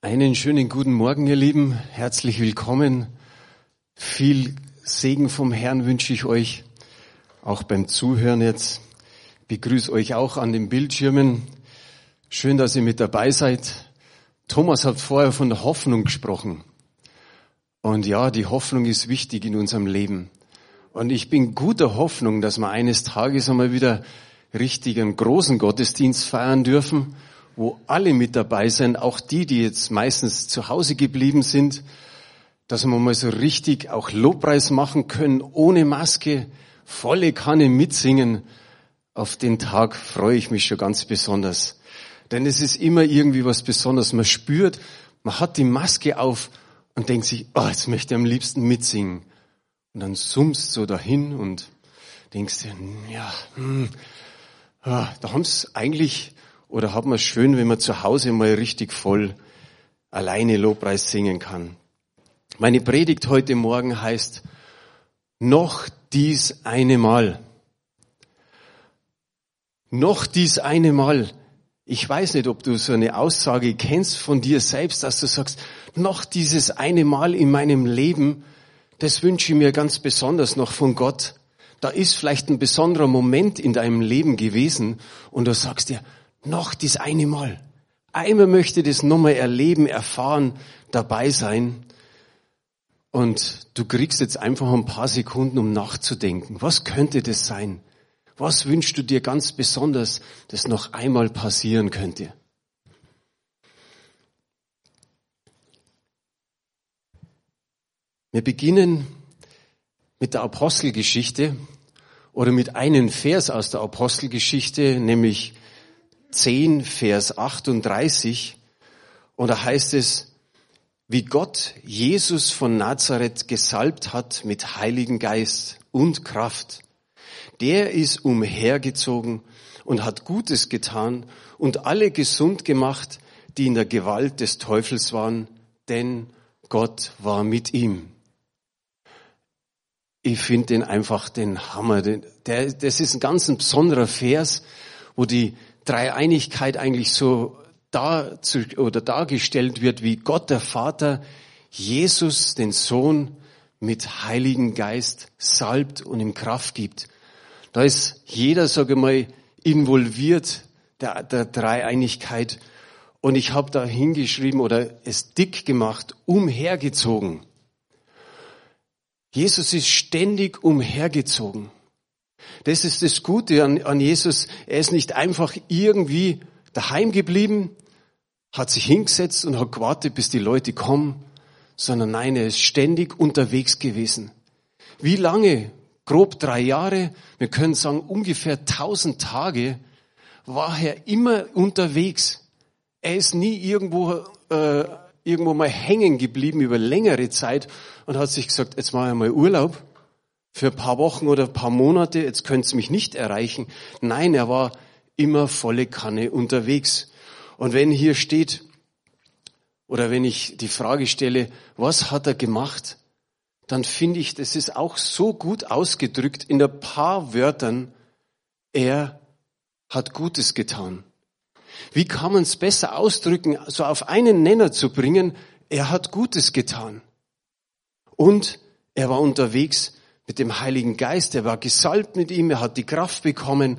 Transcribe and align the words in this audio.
Einen 0.00 0.36
schönen 0.36 0.68
guten 0.68 0.92
Morgen, 0.92 1.26
ihr 1.26 1.34
Lieben. 1.34 1.72
Herzlich 1.72 2.38
willkommen. 2.38 3.08
Viel 3.96 4.54
Segen 4.84 5.28
vom 5.28 5.50
Herrn 5.50 5.86
wünsche 5.86 6.12
ich 6.12 6.24
euch, 6.24 6.62
auch 7.42 7.64
beim 7.64 7.88
Zuhören 7.88 8.40
jetzt. 8.40 8.80
Begrüße 9.48 9.90
euch 9.90 10.14
auch 10.14 10.36
an 10.36 10.52
den 10.52 10.68
Bildschirmen. 10.68 11.42
Schön, 12.28 12.58
dass 12.58 12.76
ihr 12.76 12.82
mit 12.82 13.00
dabei 13.00 13.32
seid. 13.32 13.90
Thomas 14.46 14.84
hat 14.84 15.00
vorher 15.00 15.32
von 15.32 15.48
der 15.48 15.64
Hoffnung 15.64 16.04
gesprochen. 16.04 16.62
Und 17.80 18.06
ja, 18.06 18.30
die 18.30 18.46
Hoffnung 18.46 18.84
ist 18.84 19.08
wichtig 19.08 19.44
in 19.44 19.56
unserem 19.56 19.88
Leben. 19.88 20.30
Und 20.92 21.10
ich 21.10 21.28
bin 21.28 21.56
guter 21.56 21.96
Hoffnung, 21.96 22.40
dass 22.40 22.58
wir 22.58 22.68
eines 22.68 23.02
Tages 23.02 23.50
einmal 23.50 23.72
wieder 23.72 24.04
richtig 24.54 25.00
einen 25.00 25.16
großen 25.16 25.58
Gottesdienst 25.58 26.24
feiern 26.24 26.62
dürfen 26.62 27.16
wo 27.58 27.80
alle 27.88 28.14
mit 28.14 28.36
dabei 28.36 28.68
sind, 28.68 28.96
auch 28.96 29.18
die, 29.18 29.44
die 29.44 29.60
jetzt 29.62 29.90
meistens 29.90 30.46
zu 30.46 30.68
Hause 30.68 30.94
geblieben 30.94 31.42
sind, 31.42 31.82
dass 32.68 32.84
wir 32.84 32.96
mal 32.96 33.14
so 33.14 33.30
richtig 33.30 33.90
auch 33.90 34.12
Lobpreis 34.12 34.70
machen 34.70 35.08
können, 35.08 35.40
ohne 35.40 35.84
Maske, 35.84 36.46
volle 36.84 37.32
Kanne 37.32 37.68
mitsingen. 37.68 38.42
Auf 39.12 39.36
den 39.36 39.58
Tag 39.58 39.96
freue 39.96 40.36
ich 40.36 40.52
mich 40.52 40.66
schon 40.66 40.78
ganz 40.78 41.04
besonders. 41.04 41.80
Denn 42.30 42.46
es 42.46 42.60
ist 42.60 42.76
immer 42.76 43.02
irgendwie 43.02 43.44
was 43.44 43.64
Besonderes. 43.64 44.12
Man 44.12 44.24
spürt, 44.24 44.78
man 45.24 45.40
hat 45.40 45.56
die 45.56 45.64
Maske 45.64 46.16
auf 46.16 46.50
und 46.94 47.08
denkt 47.08 47.26
sich, 47.26 47.46
oh, 47.54 47.66
jetzt 47.66 47.88
möchte 47.88 48.14
ich 48.14 48.20
am 48.20 48.24
liebsten 48.24 48.62
mitsingen. 48.62 49.22
Und 49.94 50.00
dann 50.00 50.14
summst 50.14 50.70
so 50.70 50.86
dahin 50.86 51.34
und 51.34 51.70
denkst 52.34 52.62
dir, 52.62 52.76
ja, 53.12 53.34
hm, 53.56 53.88
ah, 54.82 55.08
da 55.20 55.32
haben 55.32 55.40
es 55.40 55.74
eigentlich 55.74 56.36
oder 56.68 56.94
hat 56.94 57.06
man 57.06 57.16
es 57.16 57.22
schön, 57.22 57.56
wenn 57.56 57.66
man 57.66 57.80
zu 57.80 58.02
Hause 58.02 58.32
mal 58.32 58.54
richtig 58.54 58.92
voll 58.92 59.34
alleine 60.10 60.56
Lobpreis 60.56 61.10
singen 61.10 61.38
kann? 61.38 61.76
Meine 62.58 62.80
Predigt 62.80 63.28
heute 63.28 63.54
Morgen 63.54 64.00
heißt, 64.00 64.42
noch 65.40 65.88
dies 66.12 66.60
eine 66.64 66.98
Mal. 66.98 67.40
Noch 69.90 70.26
dies 70.26 70.58
eine 70.58 70.92
Mal. 70.92 71.30
Ich 71.84 72.06
weiß 72.06 72.34
nicht, 72.34 72.48
ob 72.48 72.62
du 72.62 72.76
so 72.76 72.92
eine 72.92 73.16
Aussage 73.16 73.74
kennst 73.74 74.18
von 74.18 74.40
dir 74.40 74.60
selbst, 74.60 75.02
dass 75.02 75.20
du 75.20 75.26
sagst, 75.26 75.58
noch 75.94 76.24
dieses 76.24 76.70
eine 76.70 77.04
Mal 77.04 77.34
in 77.34 77.50
meinem 77.50 77.86
Leben, 77.86 78.44
das 78.98 79.22
wünsche 79.22 79.52
ich 79.52 79.58
mir 79.58 79.72
ganz 79.72 80.00
besonders 80.00 80.56
noch 80.56 80.72
von 80.72 80.94
Gott. 80.94 81.34
Da 81.80 81.88
ist 81.88 82.14
vielleicht 82.14 82.50
ein 82.50 82.58
besonderer 82.58 83.06
Moment 83.06 83.60
in 83.60 83.72
deinem 83.72 84.00
Leben 84.00 84.36
gewesen 84.36 84.98
und 85.30 85.46
du 85.46 85.54
sagst 85.54 85.88
dir, 85.88 86.00
noch 86.44 86.74
das 86.74 86.96
eine 86.96 87.26
Mal. 87.26 87.60
Einmal 88.12 88.46
möchte 88.46 88.82
das 88.82 89.02
nochmal 89.02 89.34
erleben, 89.34 89.86
erfahren, 89.86 90.54
dabei 90.90 91.30
sein. 91.30 91.84
Und 93.10 93.66
du 93.74 93.84
kriegst 93.84 94.20
jetzt 94.20 94.38
einfach 94.38 94.72
ein 94.72 94.84
paar 94.84 95.08
Sekunden, 95.08 95.58
um 95.58 95.72
nachzudenken. 95.72 96.60
Was 96.60 96.84
könnte 96.84 97.22
das 97.22 97.46
sein? 97.46 97.80
Was 98.36 98.66
wünschst 98.66 98.96
du 98.96 99.02
dir 99.02 99.20
ganz 99.20 99.52
besonders, 99.52 100.20
das 100.48 100.68
noch 100.68 100.92
einmal 100.92 101.28
passieren 101.28 101.90
könnte? 101.90 102.32
Wir 108.30 108.44
beginnen 108.44 109.06
mit 110.20 110.34
der 110.34 110.42
Apostelgeschichte 110.42 111.56
oder 112.32 112.52
mit 112.52 112.76
einem 112.76 113.08
Vers 113.08 113.50
aus 113.50 113.70
der 113.70 113.80
Apostelgeschichte, 113.80 115.00
nämlich 115.00 115.54
10, 116.30 116.84
Vers 116.84 117.36
38. 117.36 118.56
Und 119.36 119.48
da 119.48 119.64
heißt 119.64 119.94
es, 119.94 120.32
wie 121.06 121.24
Gott 121.24 121.74
Jesus 121.84 122.50
von 122.50 122.76
Nazareth 122.76 123.48
gesalbt 123.48 124.12
hat 124.12 124.44
mit 124.44 124.76
Heiligen 124.76 125.18
Geist 125.18 125.78
und 125.90 126.24
Kraft. 126.24 126.80
Der 127.60 127.92
ist 127.92 128.24
umhergezogen 128.24 129.42
und 129.84 130.04
hat 130.04 130.24
Gutes 130.24 130.68
getan 130.68 131.24
und 131.56 131.86
alle 131.86 132.10
gesund 132.10 132.64
gemacht, 132.64 133.18
die 133.56 133.66
in 133.66 133.74
der 133.74 133.86
Gewalt 133.86 134.40
des 134.40 134.58
Teufels 134.58 135.12
waren, 135.12 135.48
denn 135.88 136.28
Gott 136.68 137.12
war 137.18 137.42
mit 137.42 137.72
ihm. 137.72 138.10
Ich 140.22 140.38
finde 140.40 140.66
den 140.66 140.82
einfach 140.82 141.30
den 141.30 141.74
Hammer. 141.74 142.02
Der, 142.02 142.72
das 142.72 143.00
ist 143.00 143.14
ein 143.14 143.20
ganz 143.20 143.46
besonderer 143.46 144.06
Vers, 144.06 144.62
wo 145.16 145.24
die 145.24 145.56
Dreieinigkeit 145.88 146.76
eigentlich 146.76 147.12
so 147.12 147.56
da 147.90 148.38
oder 148.76 149.00
dargestellt 149.00 149.80
wird, 149.80 150.02
wie 150.02 150.16
Gott 150.16 150.50
der 150.50 150.60
Vater 150.60 151.22
Jesus, 151.70 152.54
den 152.54 152.72
Sohn, 152.72 153.36
mit 153.80 154.24
Heiligen 154.24 154.74
Geist 154.74 155.28
salbt 155.38 156.02
und 156.02 156.20
ihm 156.20 156.34
Kraft 156.34 156.74
gibt. 156.74 157.08
Da 157.72 157.82
ist 157.82 158.22
jeder, 158.26 158.66
sage 158.66 158.94
ich 158.94 158.98
mal, 158.98 159.26
involviert 159.62 160.62
der, 161.00 161.22
der 161.22 161.44
Dreieinigkeit. 161.44 162.58
Und 163.20 163.36
ich 163.36 163.52
habe 163.52 163.70
da 163.70 163.84
hingeschrieben 163.84 164.60
oder 164.60 164.90
es 165.04 165.34
dick 165.34 165.64
gemacht, 165.64 166.16
umhergezogen. 166.26 167.46
Jesus 169.32 169.72
ist 169.74 169.88
ständig 169.88 170.64
umhergezogen. 170.64 171.70
Das 172.64 172.84
ist 172.84 173.02
das 173.02 173.22
Gute 173.22 173.64
an, 173.64 173.82
an 173.82 174.00
Jesus. 174.00 174.48
Er 174.66 174.78
ist 174.78 174.92
nicht 174.92 175.12
einfach 175.14 175.56
irgendwie 175.68 176.40
daheim 176.72 177.12
geblieben, 177.12 177.70
hat 178.52 178.70
sich 178.70 178.84
hingesetzt 178.84 179.44
und 179.44 179.58
hat 179.58 179.72
gewartet, 179.72 180.14
bis 180.14 180.30
die 180.30 180.38
Leute 180.38 180.72
kommen, 180.72 181.24
sondern 181.76 182.10
nein, 182.10 182.36
er 182.36 182.46
ist 182.46 182.60
ständig 182.60 183.18
unterwegs 183.18 183.78
gewesen. 183.78 184.30
Wie 185.00 185.16
lange? 185.16 185.70
Grob 186.04 186.40
drei 186.40 186.60
Jahre, 186.60 187.12
wir 187.36 187.48
können 187.48 187.74
sagen 187.74 188.00
ungefähr 188.00 188.64
tausend 188.64 189.20
Tage, 189.20 189.78
war 190.46 190.78
er 190.80 191.06
immer 191.06 191.44
unterwegs. 191.52 192.48
Er 193.02 193.16
ist 193.16 193.34
nie 193.34 193.56
irgendwo, 193.58 194.24
äh, 194.48 194.84
irgendwo 195.22 195.52
mal 195.52 195.68
hängen 195.68 196.16
geblieben 196.16 196.62
über 196.62 196.78
längere 196.78 197.28
Zeit 197.28 197.68
und 198.06 198.16
hat 198.16 198.30
sich 198.30 198.48
gesagt, 198.48 198.76
jetzt 198.78 198.94
mache 198.94 199.08
ich 199.08 199.14
mal 199.14 199.30
Urlaub 199.30 199.82
für 200.52 200.68
ein 200.68 200.76
paar 200.76 200.98
Wochen 200.98 201.28
oder 201.28 201.44
ein 201.44 201.52
paar 201.52 201.70
Monate, 201.70 202.20
jetzt 202.20 202.44
könnte 202.44 202.66
es 202.66 202.74
mich 202.74 202.90
nicht 202.90 203.14
erreichen. 203.14 203.66
Nein, 204.00 204.34
er 204.34 204.48
war 204.48 204.72
immer 205.16 205.48
volle 205.48 205.86
Kanne 205.86 206.30
unterwegs. 206.30 207.10
Und 207.56 207.72
wenn 207.72 207.90
hier 207.90 208.14
steht, 208.14 208.64
oder 209.86 210.10
wenn 210.10 210.24
ich 210.24 210.56
die 210.56 210.68
Frage 210.68 211.06
stelle, 211.06 211.50
was 211.76 212.10
hat 212.10 212.26
er 212.26 212.34
gemacht, 212.34 212.98
dann 213.66 213.84
finde 213.84 214.20
ich, 214.20 214.34
das 214.34 214.56
ist 214.56 214.76
auch 214.76 214.96
so 214.96 215.34
gut 215.34 215.70
ausgedrückt 215.70 216.44
in 216.44 216.62
ein 216.62 216.80
paar 216.80 217.34
Wörtern, 217.34 217.92
er 218.72 219.20
hat 219.88 220.14
Gutes 220.14 220.54
getan. 220.54 221.04
Wie 221.92 222.04
kann 222.04 222.32
man 222.32 222.42
es 222.42 222.56
besser 222.56 222.96
ausdrücken, 222.96 223.58
so 223.66 223.84
auf 223.84 224.08
einen 224.08 224.42
Nenner 224.42 224.72
zu 224.72 224.92
bringen, 224.92 225.36
er 225.68 225.90
hat 225.90 226.10
Gutes 226.10 226.52
getan. 226.52 227.02
Und 228.16 228.58
er 228.94 229.10
war 229.10 229.20
unterwegs 229.20 229.92
mit 230.28 230.38
dem 230.38 230.60
Heiligen 230.60 230.98
Geist, 230.98 231.34
er 231.34 231.44
war 231.44 231.56
gesalbt 231.56 232.14
mit 232.14 232.30
ihm, 232.30 232.50
er 232.50 232.60
hat 232.60 232.76
die 232.76 232.84
Kraft 232.84 233.22
bekommen. 233.22 233.78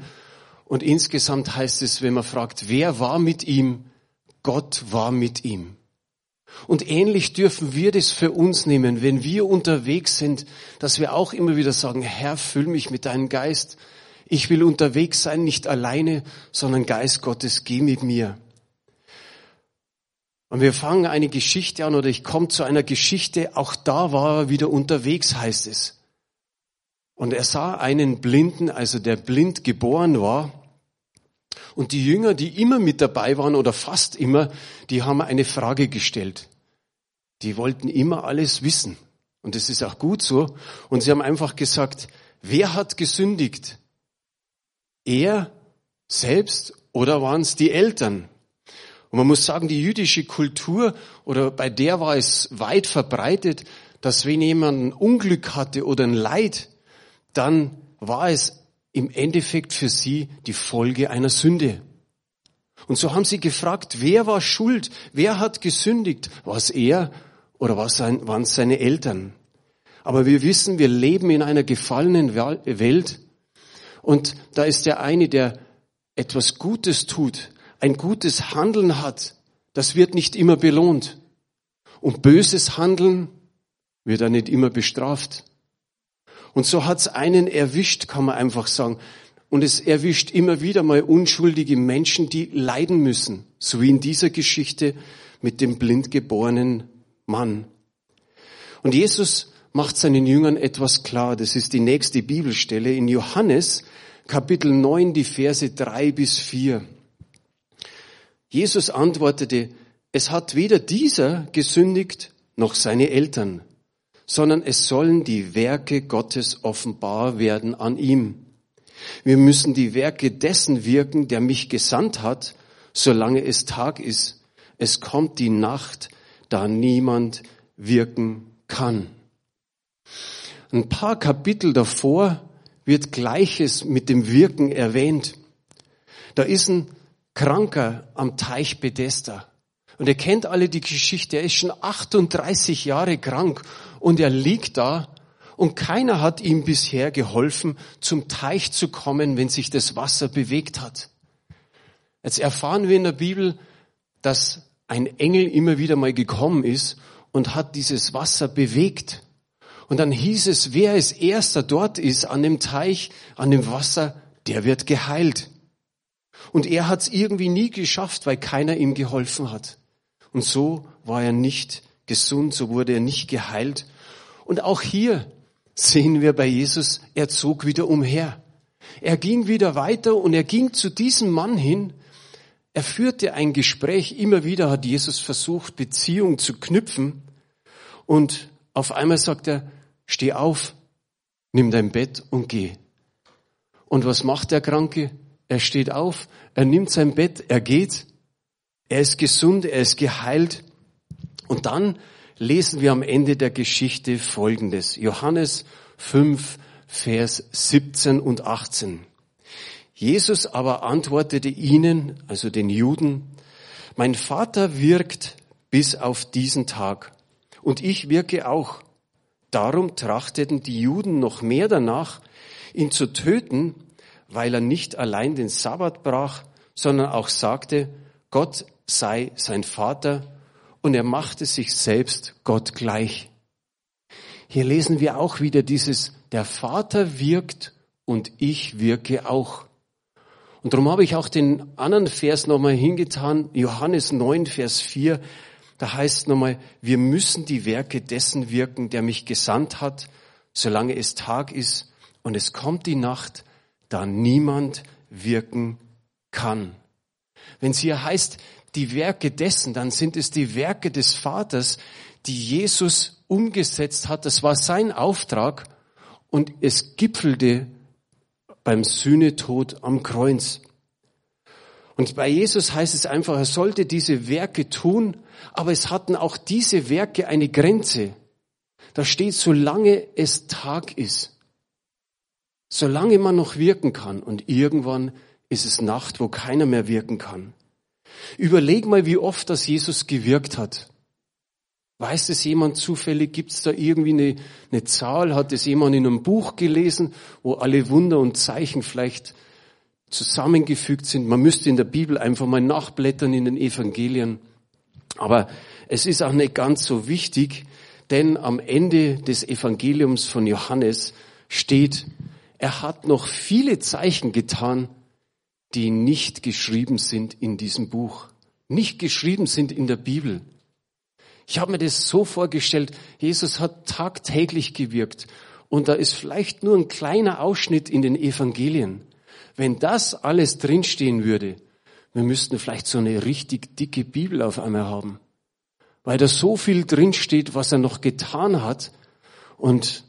Und 0.66 0.82
insgesamt 0.84 1.56
heißt 1.56 1.84
es, 1.84 2.02
wenn 2.02 2.16
man 2.16 2.24
fragt, 2.24 2.68
wer 2.68 3.00
war 3.00 3.20
mit 3.20 3.44
ihm? 3.44 3.86
Gott 4.42 4.84
war 4.90 5.12
mit 5.12 5.46
ihm. 5.46 5.76
Und 6.66 6.90
ähnlich 6.90 7.34
dürfen 7.34 7.76
wir 7.76 7.92
das 7.92 8.12
für 8.12 8.32
uns 8.32 8.66
nehmen, 8.66 9.04
wenn 9.04 9.24
wir 9.24 9.46
unterwegs 9.46 10.18
sind, 10.18 10.48
dass 10.80 11.00
wir 11.00 11.14
auch 11.14 11.34
immer 11.34 11.56
wieder 11.56 11.72
sagen, 11.72 12.02
Herr, 12.02 12.36
füll 12.36 12.66
mich 12.66 12.90
mit 12.90 13.06
deinem 13.06 13.30
Geist. 13.30 13.78
Ich 14.26 14.50
will 14.50 14.64
unterwegs 14.64 15.22
sein, 15.22 15.44
nicht 15.44 15.68
alleine, 15.68 16.24
sondern 16.52 16.88
Geist 16.88 17.22
Gottes, 17.22 17.64
geh 17.64 17.82
mit 17.82 18.02
mir. 18.02 18.40
Und 20.50 20.62
wir 20.62 20.74
fangen 20.74 21.06
eine 21.06 21.30
Geschichte 21.30 21.86
an 21.86 21.94
oder 21.94 22.10
ich 22.10 22.24
komme 22.24 22.48
zu 22.48 22.64
einer 22.64 22.82
Geschichte, 22.82 23.56
auch 23.56 23.76
da 23.76 24.12
war 24.12 24.40
er 24.40 24.50
wieder 24.50 24.72
unterwegs, 24.72 25.36
heißt 25.36 25.68
es. 25.68 25.99
Und 27.20 27.34
er 27.34 27.44
sah 27.44 27.74
einen 27.74 28.22
Blinden, 28.22 28.70
also 28.70 28.98
der 28.98 29.18
blind 29.18 29.66
geboren 29.66 30.22
war. 30.22 30.54
Und 31.76 31.92
die 31.92 32.06
Jünger, 32.06 32.34
die 32.34 32.62
immer 32.62 32.80
mit 32.80 33.02
dabei 33.02 33.38
waren 33.38 33.56
oder 33.56 33.74
fast 33.74 34.16
immer, 34.16 34.50
die 34.90 35.04
haben 35.04 35.22
eine 35.22 35.44
Frage 35.44 35.90
gestellt. 35.90 36.48
Die 37.42 37.58
wollten 37.58 37.90
immer 37.90 38.24
alles 38.24 38.64
wissen. 38.64 38.96
Und 39.42 39.56
das 39.56 39.70
ist 39.70 39.84
auch 39.84 40.00
gut 40.00 40.22
so. 40.22 40.56
Und 40.88 41.02
sie 41.04 41.12
haben 41.12 41.22
einfach 41.22 41.58
gesagt, 41.58 42.08
wer 42.42 42.74
hat 42.74 42.96
gesündigt? 42.96 43.80
Er 45.04 45.52
selbst 46.08 46.74
oder 46.94 47.22
waren 47.22 47.42
es 47.42 47.58
die 47.58 47.72
Eltern? 47.72 48.30
Und 49.10 49.18
man 49.18 49.28
muss 49.28 49.46
sagen, 49.46 49.68
die 49.68 49.82
jüdische 49.82 50.24
Kultur 50.24 50.96
oder 51.26 51.52
bei 51.52 51.70
der 51.70 52.00
war 52.00 52.16
es 52.16 52.48
weit 52.50 52.88
verbreitet, 52.88 53.66
dass 54.00 54.26
wenn 54.26 54.42
jemand 54.42 54.82
ein 54.82 54.94
Unglück 54.94 55.54
hatte 55.58 55.86
oder 55.86 56.06
ein 56.06 56.14
Leid, 56.14 56.70
dann 57.34 57.78
war 58.00 58.30
es 58.30 58.64
im 58.92 59.10
Endeffekt 59.10 59.74
für 59.74 59.90
sie 59.90 60.30
die 60.48 60.54
Folge 60.54 61.10
einer 61.10 61.30
Sünde. 61.30 61.82
Und 62.88 62.96
so 62.98 63.14
haben 63.14 63.26
sie 63.26 63.40
gefragt, 63.40 63.98
wer 64.02 64.26
war 64.26 64.42
schuld? 64.42 64.90
Wer 65.14 65.40
hat 65.40 65.62
gesündigt? 65.62 66.30
War 66.46 66.56
es 66.56 66.70
er 66.70 67.12
oder 67.58 67.78
waren 67.78 68.42
es 68.42 68.56
seine 68.56 68.80
Eltern? 68.80 69.34
Aber 70.04 70.26
wir 70.26 70.42
wissen, 70.42 70.80
wir 70.80 70.88
leben 70.88 71.30
in 71.30 71.42
einer 71.42 71.64
gefallenen 71.64 72.34
Welt 72.34 73.20
und 74.02 74.36
da 74.54 74.64
ist 74.64 74.86
der 74.86 75.02
eine, 75.02 75.30
der 75.30 75.60
etwas 76.16 76.56
Gutes 76.56 77.06
tut, 77.06 77.52
ein 77.80 77.96
gutes 77.96 78.54
Handeln 78.54 79.02
hat, 79.02 79.36
das 79.74 79.96
wird 79.96 80.16
nicht 80.16 80.36
immer 80.36 80.58
belohnt. 80.58 81.20
Und 82.02 82.22
böses 82.22 82.78
Handeln 82.78 83.30
wird 84.04 84.22
er 84.22 84.30
nicht 84.30 84.50
immer 84.50 84.70
bestraft. 84.70 85.44
Und 86.54 86.66
so 86.66 86.86
hat's 86.86 87.08
einen 87.08 87.48
erwischt, 87.48 88.08
kann 88.08 88.26
man 88.26 88.36
einfach 88.36 88.68
sagen. 88.68 88.98
Und 89.50 89.64
es 89.64 89.80
erwischt 89.80 90.32
immer 90.32 90.62
wieder 90.62 90.84
mal 90.84 91.02
unschuldige 91.02 91.76
Menschen, 91.76 92.30
die 92.30 92.50
leiden 92.54 92.98
müssen, 92.98 93.46
so 93.58 93.82
wie 93.82 93.90
in 93.90 94.00
dieser 94.00 94.30
Geschichte 94.30 94.94
mit 95.42 95.62
dem 95.62 95.80
blindgeborenen 95.80 96.84
Mann. 97.26 97.66
Und 98.84 98.94
Jesus 98.94 99.52
macht 99.74 99.98
seinen 99.98 100.26
Jüngern 100.26 100.58
etwas 100.58 101.04
klar. 101.04 101.36
Das 101.36 101.56
ist 101.56 101.74
die 101.74 101.80
nächste 101.80 102.22
Bibelstelle 102.22 102.94
in 102.94 103.08
Johannes 103.08 103.84
Kapitel 104.28 104.72
9, 104.72 105.14
die 105.14 105.24
Verse 105.24 105.68
3 105.68 106.12
bis 106.12 106.38
4. 106.38 106.86
Jesus 108.50 108.90
antwortete, 108.92 109.70
es 110.12 110.30
hat 110.30 110.54
weder 110.54 110.78
dieser 110.78 111.48
gesündigt 111.52 112.32
noch 112.56 112.76
seine 112.76 113.10
Eltern, 113.10 113.62
sondern 114.30 114.62
es 114.62 114.88
sollen 114.88 115.24
die 115.24 115.56
Werke 115.56 116.04
Gottes 116.04 116.64
offenbar 116.64 117.40
werden 117.40 117.74
an 117.74 117.98
ihm. 117.98 118.46
Wir 119.24 119.38
müssen 119.38 119.74
die 119.74 119.96
Werke 119.96 120.30
dessen 120.30 120.86
wirken, 120.86 121.28
der 121.28 121.42
mich 121.42 121.68
gesandt 121.68 122.22
hat, 122.22 122.54
solange 122.94 123.44
es 123.44 123.66
Tag 123.66 124.00
ist. 124.00 124.44
Es 124.78 125.02
kommt 125.02 125.40
die 125.40 125.50
Nacht, 125.50 126.10
da 126.48 126.68
niemand 126.68 127.42
wirken 127.76 128.52
kann. 128.68 129.08
Ein 130.72 130.90
paar 130.90 131.18
Kapitel 131.18 131.74
davor 131.74 132.48
wird 132.86 133.12
Gleiches 133.12 133.84
mit 133.84 134.10
dem 134.10 134.32
Wirken 134.32 134.72
erwähnt. 134.72 135.34
Da 136.36 136.44
ist 136.44 136.70
ein 136.70 136.88
Kranker 137.34 138.08
am 138.14 138.38
Teich 138.38 138.80
Bethesda. 138.80 139.48
Und 139.98 140.08
ihr 140.08 140.16
kennt 140.16 140.46
alle 140.46 140.70
die 140.70 140.82
Geschichte. 140.82 141.38
Er 141.38 141.44
ist 141.44 141.54
schon 141.54 141.74
38 141.82 142.86
Jahre 142.86 143.18
krank 143.18 143.64
und 144.00 144.20
er 144.20 144.30
liegt 144.30 144.78
da 144.78 145.08
und 145.60 145.76
keiner 145.76 146.22
hat 146.22 146.40
ihm 146.40 146.64
bisher 146.64 147.12
geholfen, 147.12 147.78
zum 148.00 148.30
Teich 148.30 148.72
zu 148.72 148.88
kommen, 148.88 149.36
wenn 149.36 149.50
sich 149.50 149.70
das 149.70 149.98
Wasser 149.98 150.30
bewegt 150.30 150.80
hat. 150.80 151.10
Jetzt 152.24 152.40
erfahren 152.40 152.88
wir 152.88 152.96
in 152.96 153.04
der 153.04 153.12
Bibel, 153.12 153.60
dass 154.22 154.70
ein 154.88 155.06
Engel 155.20 155.48
immer 155.48 155.78
wieder 155.78 155.98
mal 155.98 156.14
gekommen 156.14 156.64
ist 156.64 156.98
und 157.32 157.56
hat 157.56 157.76
dieses 157.76 158.14
Wasser 158.14 158.48
bewegt. 158.48 159.24
Und 159.90 159.98
dann 159.98 160.14
hieß 160.14 160.48
es, 160.48 160.74
wer 160.74 160.94
als 160.94 161.12
erster 161.12 161.62
dort 161.62 161.98
ist 161.98 162.24
an 162.24 162.42
dem 162.42 162.62
Teich, 162.62 163.12
an 163.36 163.52
dem 163.52 163.68
Wasser, 163.68 164.22
der 164.48 164.64
wird 164.64 164.88
geheilt. 164.88 165.50
Und 166.54 166.66
er 166.66 166.88
hat 166.88 167.02
es 167.02 167.08
irgendwie 167.10 167.50
nie 167.50 167.70
geschafft, 167.70 168.26
weil 168.26 168.38
keiner 168.38 168.78
ihm 168.78 168.94
geholfen 168.94 169.52
hat. 169.52 169.78
Und 170.32 170.44
so 170.44 170.88
war 171.04 171.22
er 171.22 171.34
nicht 171.34 171.84
gesund, 172.10 172.54
so 172.54 172.68
wurde 172.68 172.94
er 172.94 173.00
nicht 173.00 173.30
geheilt. 173.30 173.86
Und 174.44 174.62
auch 174.62 174.82
hier 174.82 175.32
sehen 175.76 176.20
wir 176.20 176.34
bei 176.34 176.46
Jesus, 176.46 177.00
er 177.14 177.30
zog 177.30 177.66
wieder 177.66 177.88
umher. 177.88 178.44
Er 179.00 179.16
ging 179.16 179.48
wieder 179.48 179.76
weiter 179.76 180.16
und 180.16 180.34
er 180.34 180.44
ging 180.44 180.74
zu 180.74 180.90
diesem 180.90 181.30
Mann 181.30 181.56
hin. 181.56 181.94
Er 182.74 182.84
führte 182.84 183.34
ein 183.34 183.54
Gespräch. 183.54 184.20
Immer 184.20 184.44
wieder 184.44 184.70
hat 184.70 184.86
Jesus 184.86 185.20
versucht, 185.20 185.76
Beziehung 185.76 186.38
zu 186.38 186.60
knüpfen. 186.60 187.22
Und 188.06 188.50
auf 188.74 188.92
einmal 188.92 189.18
sagt 189.18 189.48
er, 189.48 189.72
steh 190.06 190.34
auf, 190.34 190.74
nimm 191.54 191.72
dein 191.72 191.92
Bett 191.92 192.24
und 192.30 192.50
geh. 192.50 192.74
Und 193.86 194.06
was 194.06 194.24
macht 194.24 194.52
der 194.52 194.62
Kranke? 194.62 195.12
Er 195.48 195.60
steht 195.60 195.92
auf, 195.92 196.28
er 196.54 196.66
nimmt 196.66 196.90
sein 196.90 197.16
Bett, 197.16 197.46
er 197.48 197.62
geht, 197.62 198.06
er 198.88 199.02
ist 199.02 199.18
gesund, 199.18 199.66
er 199.66 199.82
ist 199.82 199.98
geheilt. 199.98 200.64
Und 201.50 201.66
dann 201.66 201.98
lesen 202.38 202.80
wir 202.80 202.92
am 202.92 203.02
Ende 203.02 203.36
der 203.36 203.50
Geschichte 203.50 204.20
Folgendes. 204.20 204.96
Johannes 204.96 205.66
5, 205.98 206.60
Vers 206.88 207.44
17 207.52 208.20
und 208.20 208.46
18. 208.46 209.00
Jesus 209.96 210.46
aber 210.46 210.84
antwortete 210.84 211.50
ihnen, 211.50 212.22
also 212.28 212.52
den 212.52 212.70
Juden, 212.70 213.36
mein 213.96 214.14
Vater 214.14 214.78
wirkt 214.78 215.38
bis 215.72 215.96
auf 215.96 216.24
diesen 216.24 216.68
Tag 216.68 217.14
und 217.64 217.84
ich 217.84 218.10
wirke 218.10 218.48
auch. 218.48 218.84
Darum 219.50 219.96
trachteten 219.96 220.62
die 220.62 220.80
Juden 220.80 221.20
noch 221.20 221.42
mehr 221.42 221.68
danach, 221.68 222.22
ihn 222.76 222.92
zu 222.92 223.08
töten, 223.08 223.74
weil 224.28 224.54
er 224.54 224.62
nicht 224.62 225.00
allein 225.00 225.34
den 225.34 225.50
Sabbat 225.50 226.04
brach, 226.04 226.44
sondern 226.76 227.10
auch 227.10 227.28
sagte, 227.28 227.90
Gott 228.30 228.66
sei 228.86 229.32
sein 229.36 229.64
Vater 229.64 230.39
und 230.82 230.94
er 230.94 231.04
machte 231.04 231.46
sich 231.46 231.76
selbst 231.76 232.36
Gott 232.44 232.74
gleich. 232.74 233.30
Hier 234.48 234.64
lesen 234.64 235.00
wir 235.00 235.18
auch 235.18 235.42
wieder 235.42 235.64
dieses, 235.64 236.14
der 236.32 236.46
Vater 236.46 237.20
wirkt 237.20 237.74
und 238.06 238.32
ich 238.38 238.80
wirke 238.80 239.30
auch. 239.30 239.66
Und 240.62 240.74
darum 240.74 240.90
habe 240.90 241.04
ich 241.04 241.16
auch 241.16 241.30
den 241.30 241.78
anderen 241.78 242.08
Vers 242.08 242.48
nochmal 242.48 242.74
hingetan, 242.74 243.50
Johannes 243.54 244.12
9, 244.12 244.46
Vers 244.46 244.82
4, 244.82 245.20
da 245.78 245.94
heißt 245.94 246.28
nochmal, 246.28 246.60
wir 246.82 246.98
müssen 246.98 247.46
die 247.46 247.64
Werke 247.66 248.02
dessen 248.02 248.50
wirken, 248.50 248.90
der 248.90 249.02
mich 249.02 249.26
gesandt 249.26 249.80
hat, 249.80 250.10
solange 250.52 250.96
es 250.96 251.16
Tag 251.16 251.54
ist 251.54 251.94
und 252.22 252.36
es 252.36 252.52
kommt 252.52 252.86
die 252.86 252.98
Nacht, 252.98 253.46
da 253.88 254.06
niemand 254.06 254.84
wirken 255.10 255.78
kann. 256.32 256.76
Wenn 257.62 257.72
es 257.72 257.80
hier 257.80 258.04
heißt, 258.04 258.40
die 258.76 258.94
Werke 258.94 259.32
dessen, 259.32 259.74
dann 259.74 259.92
sind 259.92 260.18
es 260.18 260.32
die 260.32 260.56
Werke 260.56 260.92
des 260.92 261.16
Vaters, 261.16 261.78
die 262.26 262.38
Jesus 262.38 263.24
umgesetzt 263.28 264.10
hat. 264.10 264.26
Das 264.26 264.44
war 264.44 264.56
sein 264.56 264.92
Auftrag 264.92 265.66
und 266.30 266.52
es 266.62 266.96
gipfelte 266.96 267.68
beim 268.64 268.84
Sühnetod 268.84 269.84
am 269.84 270.04
Kreuz. 270.04 270.62
Und 271.96 272.16
bei 272.16 272.30
Jesus 272.30 272.74
heißt 272.74 272.94
es 272.94 273.06
einfach, 273.06 273.36
er 273.36 273.46
sollte 273.46 273.86
diese 273.86 274.30
Werke 274.30 274.70
tun, 274.70 275.18
aber 275.54 275.72
es 275.72 275.90
hatten 275.90 276.16
auch 276.16 276.38
diese 276.38 276.90
Werke 276.90 277.28
eine 277.28 277.50
Grenze. 277.50 278.14
Da 278.94 279.04
steht, 279.04 279.34
solange 279.34 280.08
es 280.16 280.48
Tag 280.48 280.98
ist. 280.98 281.38
Solange 282.70 283.18
man 283.18 283.36
noch 283.36 283.58
wirken 283.58 283.94
kann 283.94 284.22
und 284.22 284.48
irgendwann 284.48 285.12
ist 285.50 285.66
es 285.66 285.82
Nacht, 285.82 286.20
wo 286.20 286.28
keiner 286.28 286.66
mehr 286.66 286.88
wirken 286.88 287.18
kann. 287.18 287.54
Überleg 288.38 288.86
mal, 288.86 289.06
wie 289.06 289.18
oft 289.18 289.50
das 289.50 289.68
Jesus 289.68 290.08
gewirkt 290.08 290.58
hat. 290.58 290.90
Weiß 292.00 292.30
es 292.30 292.44
jemand 292.46 292.78
zufällig? 292.78 293.34
Gibt 293.34 293.52
es 293.52 293.62
da 293.62 293.72
irgendwie 293.72 294.14
eine, 294.14 294.36
eine 294.72 294.84
Zahl? 294.86 295.36
Hat 295.36 295.52
es 295.52 295.66
jemand 295.66 295.96
in 295.96 296.08
einem 296.08 296.24
Buch 296.24 296.56
gelesen, 296.56 297.14
wo 297.44 297.56
alle 297.56 297.90
Wunder 297.90 298.20
und 298.20 298.38
Zeichen 298.38 298.84
vielleicht 298.84 299.36
zusammengefügt 300.10 301.06
sind? 301.06 301.28
Man 301.28 301.42
müsste 301.42 301.70
in 301.70 301.76
der 301.76 301.84
Bibel 301.84 302.18
einfach 302.18 302.46
mal 302.46 302.62
nachblättern 302.62 303.34
in 303.34 303.46
den 303.46 303.58
Evangelien. 303.58 304.40
Aber 305.18 305.50
es 305.90 306.06
ist 306.06 306.22
auch 306.22 306.32
nicht 306.32 306.56
ganz 306.56 306.86
so 306.86 307.10
wichtig, 307.10 307.66
denn 308.12 308.38
am 308.38 308.60
Ende 308.60 309.16
des 309.16 309.44
Evangeliums 309.44 310.26
von 310.26 310.48
Johannes 310.48 311.14
steht, 311.50 312.06
er 312.58 312.82
hat 312.82 313.08
noch 313.08 313.28
viele 313.28 313.80
Zeichen 313.80 314.32
getan, 314.32 314.88
die 315.76 315.92
nicht 315.92 316.44
geschrieben 316.44 316.98
sind 316.98 317.36
in 317.40 317.58
diesem 317.58 317.90
Buch, 317.90 318.28
nicht 318.68 319.00
geschrieben 319.00 319.46
sind 319.46 319.72
in 319.72 319.88
der 319.88 319.98
Bibel. 319.98 320.42
Ich 321.48 321.60
habe 321.60 321.72
mir 321.72 321.78
das 321.78 322.08
so 322.08 322.26
vorgestellt, 322.26 322.92
Jesus 323.18 323.60
hat 323.60 323.88
tagtäglich 323.88 324.74
gewirkt 324.74 325.28
und 325.68 325.88
da 325.88 325.94
ist 325.94 326.14
vielleicht 326.14 326.64
nur 326.64 326.76
ein 326.78 326.88
kleiner 326.88 327.42
Ausschnitt 327.42 327.90
in 327.90 328.02
den 328.02 328.16
Evangelien. 328.16 329.02
Wenn 329.56 329.80
das 329.80 330.16
alles 330.16 330.58
drinstehen 330.58 331.24
würde, 331.24 331.56
wir 332.14 332.24
müssten 332.24 332.58
vielleicht 332.60 332.88
so 332.88 332.98
eine 332.98 333.26
richtig 333.26 333.76
dicke 333.76 334.04
Bibel 334.04 334.42
auf 334.42 334.60
einmal 334.60 334.86
haben, 334.86 335.20
weil 336.04 336.18
da 336.18 336.28
so 336.28 336.58
viel 336.58 336.86
drinsteht, 336.86 337.54
was 337.56 337.72
er 337.72 337.78
noch 337.78 338.02
getan 338.02 338.64
hat 338.64 338.92
und 339.58 340.04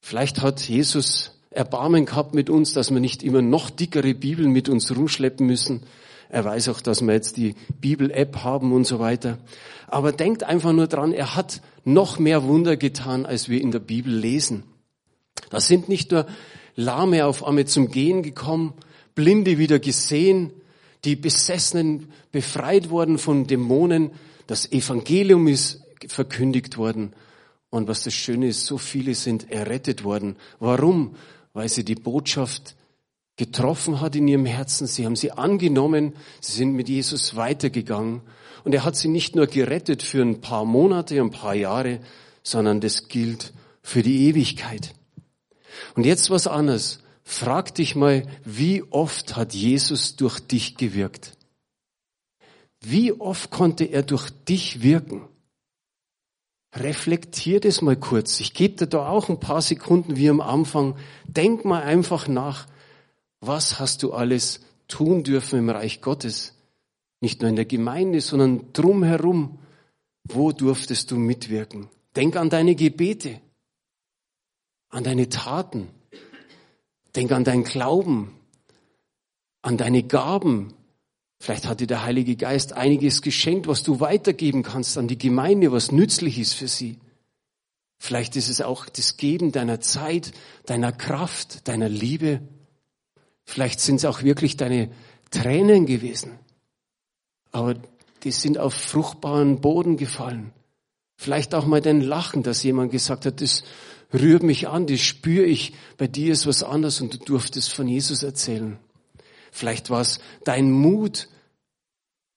vielleicht 0.00 0.40
hat 0.40 0.60
Jesus 0.60 1.41
Erbarmen 1.54 2.06
gehabt 2.06 2.34
mit 2.34 2.50
uns, 2.50 2.72
dass 2.72 2.90
wir 2.90 3.00
nicht 3.00 3.22
immer 3.22 3.42
noch 3.42 3.70
dickere 3.70 4.14
Bibeln 4.14 4.50
mit 4.50 4.68
uns 4.68 4.94
rumschleppen 4.94 5.46
müssen. 5.46 5.82
Er 6.28 6.44
weiß 6.44 6.70
auch, 6.70 6.80
dass 6.80 7.02
wir 7.02 7.12
jetzt 7.12 7.36
die 7.36 7.54
Bibel-App 7.80 8.42
haben 8.42 8.72
und 8.72 8.86
so 8.86 8.98
weiter. 8.98 9.38
Aber 9.86 10.12
denkt 10.12 10.44
einfach 10.44 10.72
nur 10.72 10.86
dran, 10.86 11.12
er 11.12 11.36
hat 11.36 11.60
noch 11.84 12.18
mehr 12.18 12.44
Wunder 12.44 12.76
getan, 12.76 13.26
als 13.26 13.48
wir 13.48 13.60
in 13.60 13.70
der 13.70 13.80
Bibel 13.80 14.14
lesen. 14.14 14.64
Da 15.50 15.60
sind 15.60 15.88
nicht 15.88 16.10
nur 16.10 16.26
Lahme 16.74 17.26
auf 17.26 17.44
einmal 17.44 17.66
zum 17.66 17.90
Gehen 17.90 18.22
gekommen, 18.22 18.72
Blinde 19.14 19.58
wieder 19.58 19.78
gesehen, 19.78 20.52
die 21.04 21.16
Besessenen 21.16 22.08
befreit 22.30 22.88
worden 22.88 23.18
von 23.18 23.46
Dämonen, 23.46 24.12
das 24.46 24.70
Evangelium 24.72 25.48
ist 25.48 25.82
verkündigt 26.08 26.78
worden. 26.78 27.12
Und 27.70 27.88
was 27.88 28.04
das 28.04 28.14
Schöne 28.14 28.48
ist, 28.48 28.66
so 28.66 28.78
viele 28.78 29.14
sind 29.14 29.50
errettet 29.50 30.04
worden. 30.04 30.36
Warum? 30.60 31.16
Weil 31.52 31.68
sie 31.68 31.84
die 31.84 31.94
Botschaft 31.94 32.76
getroffen 33.36 34.00
hat 34.00 34.16
in 34.16 34.28
ihrem 34.28 34.46
Herzen. 34.46 34.86
Sie 34.86 35.04
haben 35.04 35.16
sie 35.16 35.32
angenommen. 35.32 36.14
Sie 36.40 36.52
sind 36.52 36.74
mit 36.74 36.88
Jesus 36.88 37.36
weitergegangen. 37.36 38.22
Und 38.64 38.74
er 38.74 38.84
hat 38.84 38.96
sie 38.96 39.08
nicht 39.08 39.34
nur 39.34 39.46
gerettet 39.46 40.02
für 40.02 40.22
ein 40.22 40.40
paar 40.40 40.64
Monate, 40.64 41.20
ein 41.20 41.30
paar 41.30 41.54
Jahre, 41.54 42.00
sondern 42.42 42.80
das 42.80 43.08
gilt 43.08 43.52
für 43.82 44.02
die 44.02 44.28
Ewigkeit. 44.28 44.94
Und 45.94 46.06
jetzt 46.06 46.30
was 46.30 46.46
anderes. 46.46 47.00
Frag 47.24 47.74
dich 47.74 47.94
mal, 47.94 48.26
wie 48.44 48.82
oft 48.90 49.36
hat 49.36 49.54
Jesus 49.54 50.16
durch 50.16 50.40
dich 50.40 50.76
gewirkt? 50.76 51.36
Wie 52.80 53.12
oft 53.12 53.50
konnte 53.50 53.84
er 53.84 54.02
durch 54.02 54.30
dich 54.30 54.82
wirken? 54.82 55.22
Reflektier 56.74 57.60
das 57.60 57.82
mal 57.82 57.96
kurz. 57.96 58.40
Ich 58.40 58.54
gebe 58.54 58.76
dir 58.76 58.86
da 58.86 59.08
auch 59.08 59.28
ein 59.28 59.40
paar 59.40 59.60
Sekunden 59.60 60.16
wie 60.16 60.30
am 60.30 60.40
Anfang. 60.40 60.96
Denk 61.26 61.64
mal 61.64 61.82
einfach 61.82 62.28
nach, 62.28 62.66
was 63.40 63.78
hast 63.78 64.02
du 64.02 64.12
alles 64.12 64.60
tun 64.88 65.22
dürfen 65.22 65.58
im 65.58 65.70
Reich 65.70 66.00
Gottes? 66.00 66.54
Nicht 67.20 67.40
nur 67.40 67.50
in 67.50 67.56
der 67.56 67.66
Gemeinde, 67.66 68.20
sondern 68.20 68.72
drumherum. 68.72 69.58
Wo 70.24 70.52
durftest 70.52 71.10
du 71.10 71.16
mitwirken? 71.16 71.88
Denk 72.16 72.36
an 72.36 72.48
deine 72.48 72.74
Gebete, 72.74 73.40
an 74.88 75.04
deine 75.04 75.28
Taten. 75.28 75.88
Denk 77.14 77.32
an 77.32 77.44
deinen 77.44 77.64
Glauben, 77.64 78.34
an 79.60 79.76
deine 79.76 80.02
Gaben. 80.02 80.72
Vielleicht 81.42 81.66
hat 81.66 81.80
dir 81.80 81.88
der 81.88 82.04
Heilige 82.04 82.36
Geist 82.36 82.72
einiges 82.72 83.20
geschenkt, 83.20 83.66
was 83.66 83.82
du 83.82 83.98
weitergeben 83.98 84.62
kannst 84.62 84.96
an 84.96 85.08
die 85.08 85.18
Gemeinde, 85.18 85.72
was 85.72 85.90
nützlich 85.90 86.38
ist 86.38 86.52
für 86.52 86.68
sie. 86.68 87.00
Vielleicht 87.98 88.36
ist 88.36 88.48
es 88.48 88.60
auch 88.60 88.88
das 88.88 89.16
Geben 89.16 89.50
deiner 89.50 89.80
Zeit, 89.80 90.30
deiner 90.66 90.92
Kraft, 90.92 91.66
deiner 91.66 91.88
Liebe. 91.88 92.42
Vielleicht 93.44 93.80
sind 93.80 93.96
es 93.96 94.04
auch 94.04 94.22
wirklich 94.22 94.56
deine 94.56 94.92
Tränen 95.32 95.84
gewesen. 95.84 96.38
Aber 97.50 97.74
die 98.22 98.30
sind 98.30 98.58
auf 98.58 98.74
fruchtbaren 98.74 99.60
Boden 99.60 99.96
gefallen. 99.96 100.52
Vielleicht 101.16 101.56
auch 101.56 101.66
mal 101.66 101.80
dein 101.80 102.02
Lachen, 102.02 102.44
dass 102.44 102.62
jemand 102.62 102.92
gesagt 102.92 103.26
hat, 103.26 103.40
das 103.40 103.64
rührt 104.14 104.44
mich 104.44 104.68
an, 104.68 104.86
das 104.86 105.00
spüre 105.00 105.46
ich, 105.46 105.74
bei 105.96 106.06
dir 106.06 106.34
ist 106.34 106.46
was 106.46 106.62
anderes 106.62 107.00
und 107.00 107.14
du 107.14 107.18
durftest 107.18 107.72
von 107.72 107.88
Jesus 107.88 108.22
erzählen. 108.22 108.78
Vielleicht 109.52 109.90
war 109.90 110.00
es 110.00 110.18
dein 110.44 110.72
Mut, 110.72 111.28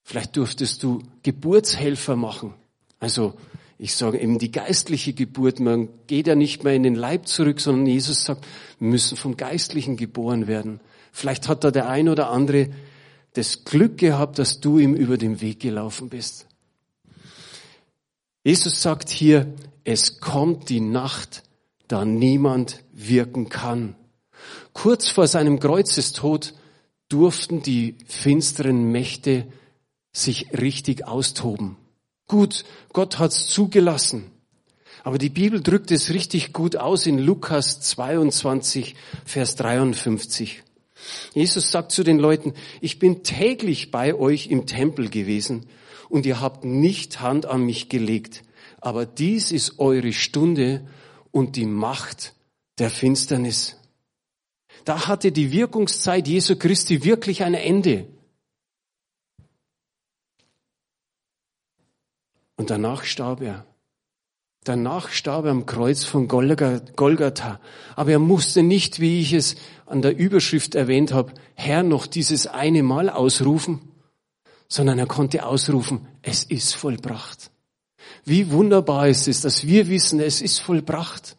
vielleicht 0.04 0.36
durftest 0.36 0.82
du 0.82 1.02
Geburtshelfer 1.22 2.14
machen. 2.14 2.54
Also 3.00 3.34
ich 3.78 3.94
sage 3.94 4.20
eben 4.20 4.38
die 4.38 4.52
geistliche 4.52 5.14
Geburt, 5.14 5.58
man 5.58 5.88
geht 6.06 6.26
ja 6.26 6.34
nicht 6.34 6.62
mehr 6.62 6.74
in 6.74 6.82
den 6.82 6.94
Leib 6.94 7.26
zurück, 7.26 7.60
sondern 7.60 7.86
Jesus 7.86 8.24
sagt, 8.24 8.46
wir 8.78 8.88
müssen 8.88 9.16
vom 9.16 9.36
Geistlichen 9.36 9.96
geboren 9.96 10.46
werden. 10.46 10.80
Vielleicht 11.10 11.48
hat 11.48 11.64
da 11.64 11.70
der 11.70 11.88
ein 11.88 12.10
oder 12.10 12.30
andere 12.30 12.68
das 13.32 13.64
Glück 13.64 13.96
gehabt, 13.96 14.38
dass 14.38 14.60
du 14.60 14.78
ihm 14.78 14.94
über 14.94 15.16
den 15.16 15.40
Weg 15.40 15.60
gelaufen 15.60 16.10
bist. 16.10 16.46
Jesus 18.44 18.82
sagt 18.82 19.08
hier, 19.08 19.54
es 19.84 20.20
kommt 20.20 20.68
die 20.68 20.80
Nacht, 20.80 21.42
da 21.88 22.04
niemand 22.04 22.84
wirken 22.92 23.48
kann. 23.48 23.96
Kurz 24.74 25.08
vor 25.08 25.26
seinem 25.26 25.60
Kreuzestod 25.60 26.52
durften 27.08 27.62
die 27.62 27.96
finsteren 28.06 28.90
Mächte 28.90 29.46
sich 30.12 30.52
richtig 30.52 31.06
austoben. 31.06 31.76
Gut, 32.26 32.64
Gott 32.92 33.18
hat's 33.18 33.46
zugelassen. 33.46 34.30
Aber 35.04 35.18
die 35.18 35.30
Bibel 35.30 35.62
drückt 35.62 35.92
es 35.92 36.10
richtig 36.12 36.52
gut 36.52 36.74
aus 36.74 37.06
in 37.06 37.18
Lukas 37.18 37.80
22, 37.80 38.96
Vers 39.24 39.54
53. 39.54 40.64
Jesus 41.34 41.70
sagt 41.70 41.92
zu 41.92 42.02
den 42.02 42.18
Leuten, 42.18 42.54
ich 42.80 42.98
bin 42.98 43.22
täglich 43.22 43.92
bei 43.92 44.14
euch 44.14 44.48
im 44.48 44.66
Tempel 44.66 45.08
gewesen 45.08 45.66
und 46.08 46.26
ihr 46.26 46.40
habt 46.40 46.64
nicht 46.64 47.20
Hand 47.20 47.46
an 47.46 47.62
mich 47.62 47.88
gelegt. 47.88 48.42
Aber 48.80 49.06
dies 49.06 49.52
ist 49.52 49.78
eure 49.78 50.12
Stunde 50.12 50.86
und 51.30 51.56
die 51.56 51.66
Macht 51.66 52.34
der 52.78 52.90
Finsternis. 52.90 53.76
Da 54.86 55.08
hatte 55.08 55.32
die 55.32 55.50
Wirkungszeit 55.50 56.28
Jesu 56.28 56.54
Christi 56.54 57.02
wirklich 57.02 57.42
ein 57.42 57.54
Ende. 57.54 58.06
Und 62.54 62.70
danach 62.70 63.02
starb 63.02 63.42
er. 63.42 63.66
Danach 64.62 65.08
starb 65.10 65.46
er 65.46 65.50
am 65.50 65.66
Kreuz 65.66 66.04
von 66.04 66.28
Golgatha. 66.28 67.60
Aber 67.96 68.10
er 68.12 68.20
musste 68.20 68.62
nicht, 68.62 69.00
wie 69.00 69.20
ich 69.20 69.32
es 69.32 69.56
an 69.86 70.02
der 70.02 70.16
Überschrift 70.16 70.76
erwähnt 70.76 71.12
habe, 71.12 71.34
Herr 71.54 71.82
noch 71.82 72.06
dieses 72.06 72.46
eine 72.46 72.84
Mal 72.84 73.10
ausrufen, 73.10 73.80
sondern 74.68 75.00
er 75.00 75.06
konnte 75.06 75.46
ausrufen, 75.46 76.06
es 76.22 76.44
ist 76.44 76.76
vollbracht. 76.76 77.50
Wie 78.24 78.52
wunderbar 78.52 79.08
ist 79.08 79.26
es, 79.26 79.40
dass 79.40 79.66
wir 79.66 79.88
wissen, 79.88 80.20
es 80.20 80.40
ist 80.40 80.60
vollbracht. 80.60 81.36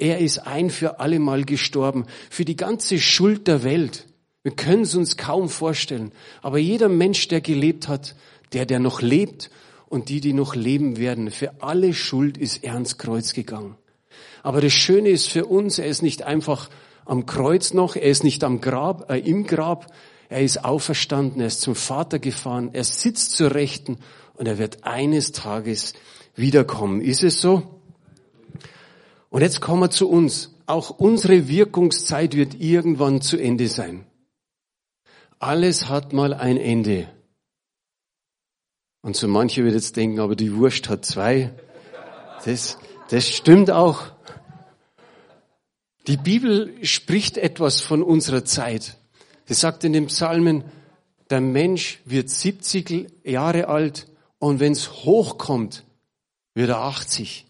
Er 0.00 0.18
ist 0.18 0.38
ein 0.46 0.70
für 0.70 0.98
alle 0.98 1.18
Mal 1.18 1.44
gestorben, 1.44 2.06
für 2.30 2.46
die 2.46 2.56
ganze 2.56 2.98
Schuld 2.98 3.46
der 3.46 3.64
Welt. 3.64 4.06
Wir 4.42 4.52
können 4.52 4.82
es 4.82 4.94
uns 4.94 5.18
kaum 5.18 5.50
vorstellen. 5.50 6.12
Aber 6.40 6.56
jeder 6.56 6.88
Mensch, 6.88 7.28
der 7.28 7.42
gelebt 7.42 7.86
hat, 7.86 8.16
der, 8.54 8.64
der 8.64 8.78
noch 8.78 9.02
lebt 9.02 9.50
und 9.90 10.08
die, 10.08 10.22
die 10.22 10.32
noch 10.32 10.54
leben 10.54 10.96
werden. 10.96 11.30
Für 11.30 11.62
alle 11.62 11.92
Schuld 11.92 12.38
ist 12.38 12.64
er 12.64 12.72
ans 12.72 12.96
Kreuz 12.96 13.34
gegangen. 13.34 13.76
Aber 14.42 14.62
das 14.62 14.72
Schöne 14.72 15.10
ist 15.10 15.28
für 15.28 15.44
uns, 15.44 15.78
er 15.78 15.86
ist 15.86 16.02
nicht 16.02 16.22
einfach 16.22 16.70
am 17.04 17.26
Kreuz 17.26 17.74
noch, 17.74 17.94
er 17.94 18.10
ist 18.10 18.24
nicht 18.24 18.42
am 18.42 18.62
Grab, 18.62 19.10
äh, 19.10 19.18
im 19.18 19.46
Grab, 19.46 19.92
er 20.30 20.40
ist 20.40 20.64
auferstanden, 20.64 21.42
er 21.42 21.48
ist 21.48 21.60
zum 21.60 21.74
Vater 21.74 22.18
gefahren, 22.18 22.70
er 22.72 22.84
sitzt 22.84 23.32
zur 23.32 23.54
Rechten 23.54 23.98
und 24.32 24.46
er 24.46 24.56
wird 24.56 24.84
eines 24.84 25.32
Tages 25.32 25.92
wiederkommen. 26.36 27.02
Ist 27.02 27.22
es 27.22 27.42
so? 27.42 27.79
Und 29.30 29.42
jetzt 29.42 29.60
kommen 29.60 29.80
wir 29.80 29.90
zu 29.90 30.08
uns. 30.08 30.54
Auch 30.66 30.90
unsere 30.90 31.48
Wirkungszeit 31.48 32.36
wird 32.36 32.60
irgendwann 32.60 33.22
zu 33.22 33.38
Ende 33.38 33.68
sein. 33.68 34.06
Alles 35.38 35.88
hat 35.88 36.12
mal 36.12 36.34
ein 36.34 36.58
Ende. 36.58 37.08
Und 39.02 39.16
so 39.16 39.26
manche 39.26 39.64
wird 39.64 39.74
jetzt 39.74 39.96
denken, 39.96 40.20
aber 40.20 40.36
die 40.36 40.54
Wurst 40.54 40.88
hat 40.88 41.04
zwei. 41.04 41.54
Das, 42.44 42.76
das 43.08 43.28
stimmt 43.28 43.70
auch. 43.70 44.12
Die 46.06 46.16
Bibel 46.16 46.74
spricht 46.84 47.38
etwas 47.38 47.80
von 47.80 48.02
unserer 48.02 48.44
Zeit. 48.44 48.98
Sie 49.46 49.54
sagt 49.54 49.84
in 49.84 49.92
den 49.92 50.06
Psalmen, 50.06 50.64
der 51.30 51.40
Mensch 51.40 52.00
wird 52.04 52.28
70 52.28 53.24
Jahre 53.24 53.68
alt 53.68 54.08
und 54.38 54.60
wenn 54.60 54.72
es 54.72 55.04
hochkommt, 55.04 55.84
wird 56.54 56.70
er 56.70 56.80
80. 56.80 57.46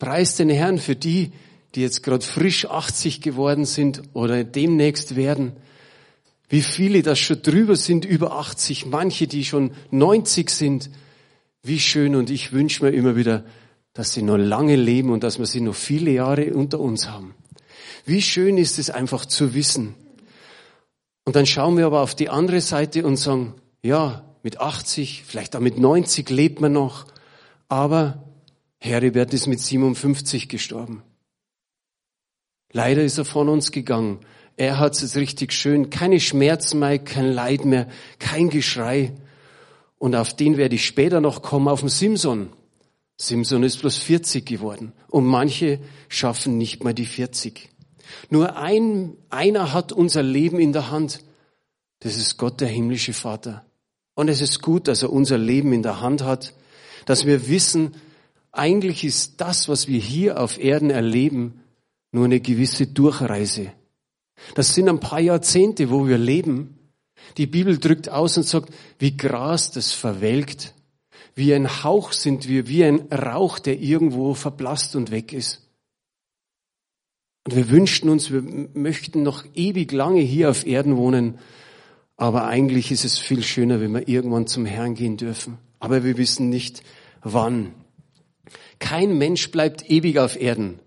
Preis 0.00 0.34
den 0.34 0.50
Herrn 0.50 0.78
für 0.78 0.96
die, 0.96 1.30
die 1.76 1.82
jetzt 1.82 2.02
gerade 2.02 2.24
frisch 2.24 2.66
80 2.66 3.20
geworden 3.20 3.64
sind 3.64 4.02
oder 4.14 4.42
demnächst 4.42 5.14
werden. 5.14 5.52
Wie 6.48 6.62
viele 6.62 7.02
das 7.02 7.20
schon 7.20 7.42
drüber 7.42 7.76
sind, 7.76 8.04
über 8.04 8.32
80, 8.32 8.86
manche, 8.86 9.28
die 9.28 9.44
schon 9.44 9.70
90 9.92 10.50
sind. 10.50 10.90
Wie 11.62 11.78
schön 11.78 12.16
und 12.16 12.30
ich 12.30 12.52
wünsche 12.52 12.84
mir 12.84 12.90
immer 12.90 13.14
wieder, 13.14 13.44
dass 13.92 14.12
sie 14.12 14.22
noch 14.22 14.38
lange 14.38 14.74
leben 14.74 15.10
und 15.10 15.22
dass 15.22 15.38
wir 15.38 15.46
sie 15.46 15.60
noch 15.60 15.76
viele 15.76 16.10
Jahre 16.10 16.54
unter 16.54 16.80
uns 16.80 17.08
haben. 17.08 17.34
Wie 18.04 18.22
schön 18.22 18.58
ist 18.58 18.78
es 18.78 18.90
einfach 18.90 19.26
zu 19.26 19.54
wissen. 19.54 19.94
Und 21.24 21.36
dann 21.36 21.46
schauen 21.46 21.76
wir 21.76 21.86
aber 21.86 22.00
auf 22.00 22.14
die 22.14 22.30
andere 22.30 22.62
Seite 22.62 23.04
und 23.04 23.16
sagen, 23.16 23.54
ja, 23.82 24.24
mit 24.42 24.58
80, 24.58 25.24
vielleicht 25.26 25.54
auch 25.54 25.60
mit 25.60 25.78
90 25.78 26.30
lebt 26.30 26.60
man 26.60 26.72
noch, 26.72 27.06
aber 27.68 28.29
Heribert 28.80 29.34
ist 29.34 29.46
mit 29.46 29.60
57 29.60 30.48
gestorben. 30.48 31.02
Leider 32.72 33.02
ist 33.02 33.18
er 33.18 33.24
von 33.24 33.48
uns 33.48 33.72
gegangen. 33.72 34.20
Er 34.56 34.78
hat 34.78 35.00
es 35.00 35.16
richtig 35.16 35.52
schön. 35.52 35.90
Keine 35.90 36.18
Schmerzen 36.18 36.78
mehr, 36.78 36.98
kein 36.98 37.30
Leid 37.32 37.64
mehr, 37.64 37.88
kein 38.18 38.48
Geschrei. 38.48 39.12
Und 39.98 40.14
auf 40.14 40.34
den 40.34 40.56
werde 40.56 40.76
ich 40.76 40.86
später 40.86 41.20
noch 41.20 41.42
kommen, 41.42 41.68
auf 41.68 41.80
den 41.80 41.88
Simson. 41.88 42.50
Simson 43.18 43.62
ist 43.62 43.80
bloß 43.80 43.98
40 43.98 44.46
geworden. 44.46 44.92
Und 45.08 45.26
manche 45.26 45.78
schaffen 46.08 46.56
nicht 46.56 46.82
mal 46.82 46.94
die 46.94 47.06
40. 47.06 47.68
Nur 48.30 48.56
ein, 48.56 49.16
einer 49.28 49.72
hat 49.72 49.92
unser 49.92 50.22
Leben 50.22 50.58
in 50.58 50.72
der 50.72 50.90
Hand. 50.90 51.20
Das 52.00 52.16
ist 52.16 52.38
Gott, 52.38 52.60
der 52.60 52.68
himmlische 52.68 53.12
Vater. 53.12 53.64
Und 54.14 54.28
es 54.28 54.40
ist 54.40 54.62
gut, 54.62 54.88
dass 54.88 55.02
er 55.02 55.12
unser 55.12 55.38
Leben 55.38 55.72
in 55.72 55.82
der 55.82 56.00
Hand 56.00 56.22
hat, 56.22 56.54
dass 57.04 57.26
wir 57.26 57.48
wissen, 57.48 57.94
eigentlich 58.52 59.04
ist 59.04 59.40
das, 59.40 59.68
was 59.68 59.88
wir 59.88 60.00
hier 60.00 60.40
auf 60.40 60.58
Erden 60.58 60.90
erleben, 60.90 61.60
nur 62.12 62.24
eine 62.24 62.40
gewisse 62.40 62.86
Durchreise. 62.86 63.72
Das 64.54 64.74
sind 64.74 64.88
ein 64.88 65.00
paar 65.00 65.20
Jahrzehnte, 65.20 65.90
wo 65.90 66.08
wir 66.08 66.18
leben, 66.18 66.80
Die 67.36 67.46
Bibel 67.46 67.78
drückt 67.78 68.08
aus 68.08 68.36
und 68.36 68.44
sagt, 68.44 68.72
wie 68.98 69.16
Gras, 69.16 69.70
das 69.70 69.92
verwelkt. 69.92 70.74
Wie 71.34 71.54
ein 71.54 71.84
Hauch 71.84 72.12
sind 72.12 72.48
wir, 72.48 72.68
wie 72.68 72.84
ein 72.84 73.00
Rauch, 73.12 73.58
der 73.58 73.80
irgendwo 73.80 74.34
verblasst 74.34 74.96
und 74.96 75.10
weg 75.10 75.32
ist. 75.32 75.68
Und 77.46 77.56
wir 77.56 77.70
wünschten 77.70 78.10
uns, 78.10 78.30
wir 78.30 78.42
möchten 78.42 79.22
noch 79.22 79.44
ewig 79.54 79.92
lange 79.92 80.20
hier 80.20 80.50
auf 80.50 80.66
Erden 80.66 80.96
wohnen, 80.96 81.38
aber 82.16 82.44
eigentlich 82.44 82.90
ist 82.90 83.04
es 83.04 83.18
viel 83.18 83.42
schöner, 83.42 83.80
wenn 83.80 83.92
wir 83.92 84.08
irgendwann 84.08 84.46
zum 84.46 84.66
Herrn 84.66 84.94
gehen 84.94 85.16
dürfen. 85.16 85.56
Aber 85.78 86.04
wir 86.04 86.18
wissen 86.18 86.50
nicht, 86.50 86.82
wann. 87.22 87.72
Kein 88.78 89.18
Mensch 89.18 89.50
bleibt 89.50 89.88
ewig 89.90 90.18
auf 90.18 90.40
Erden. 90.40 90.80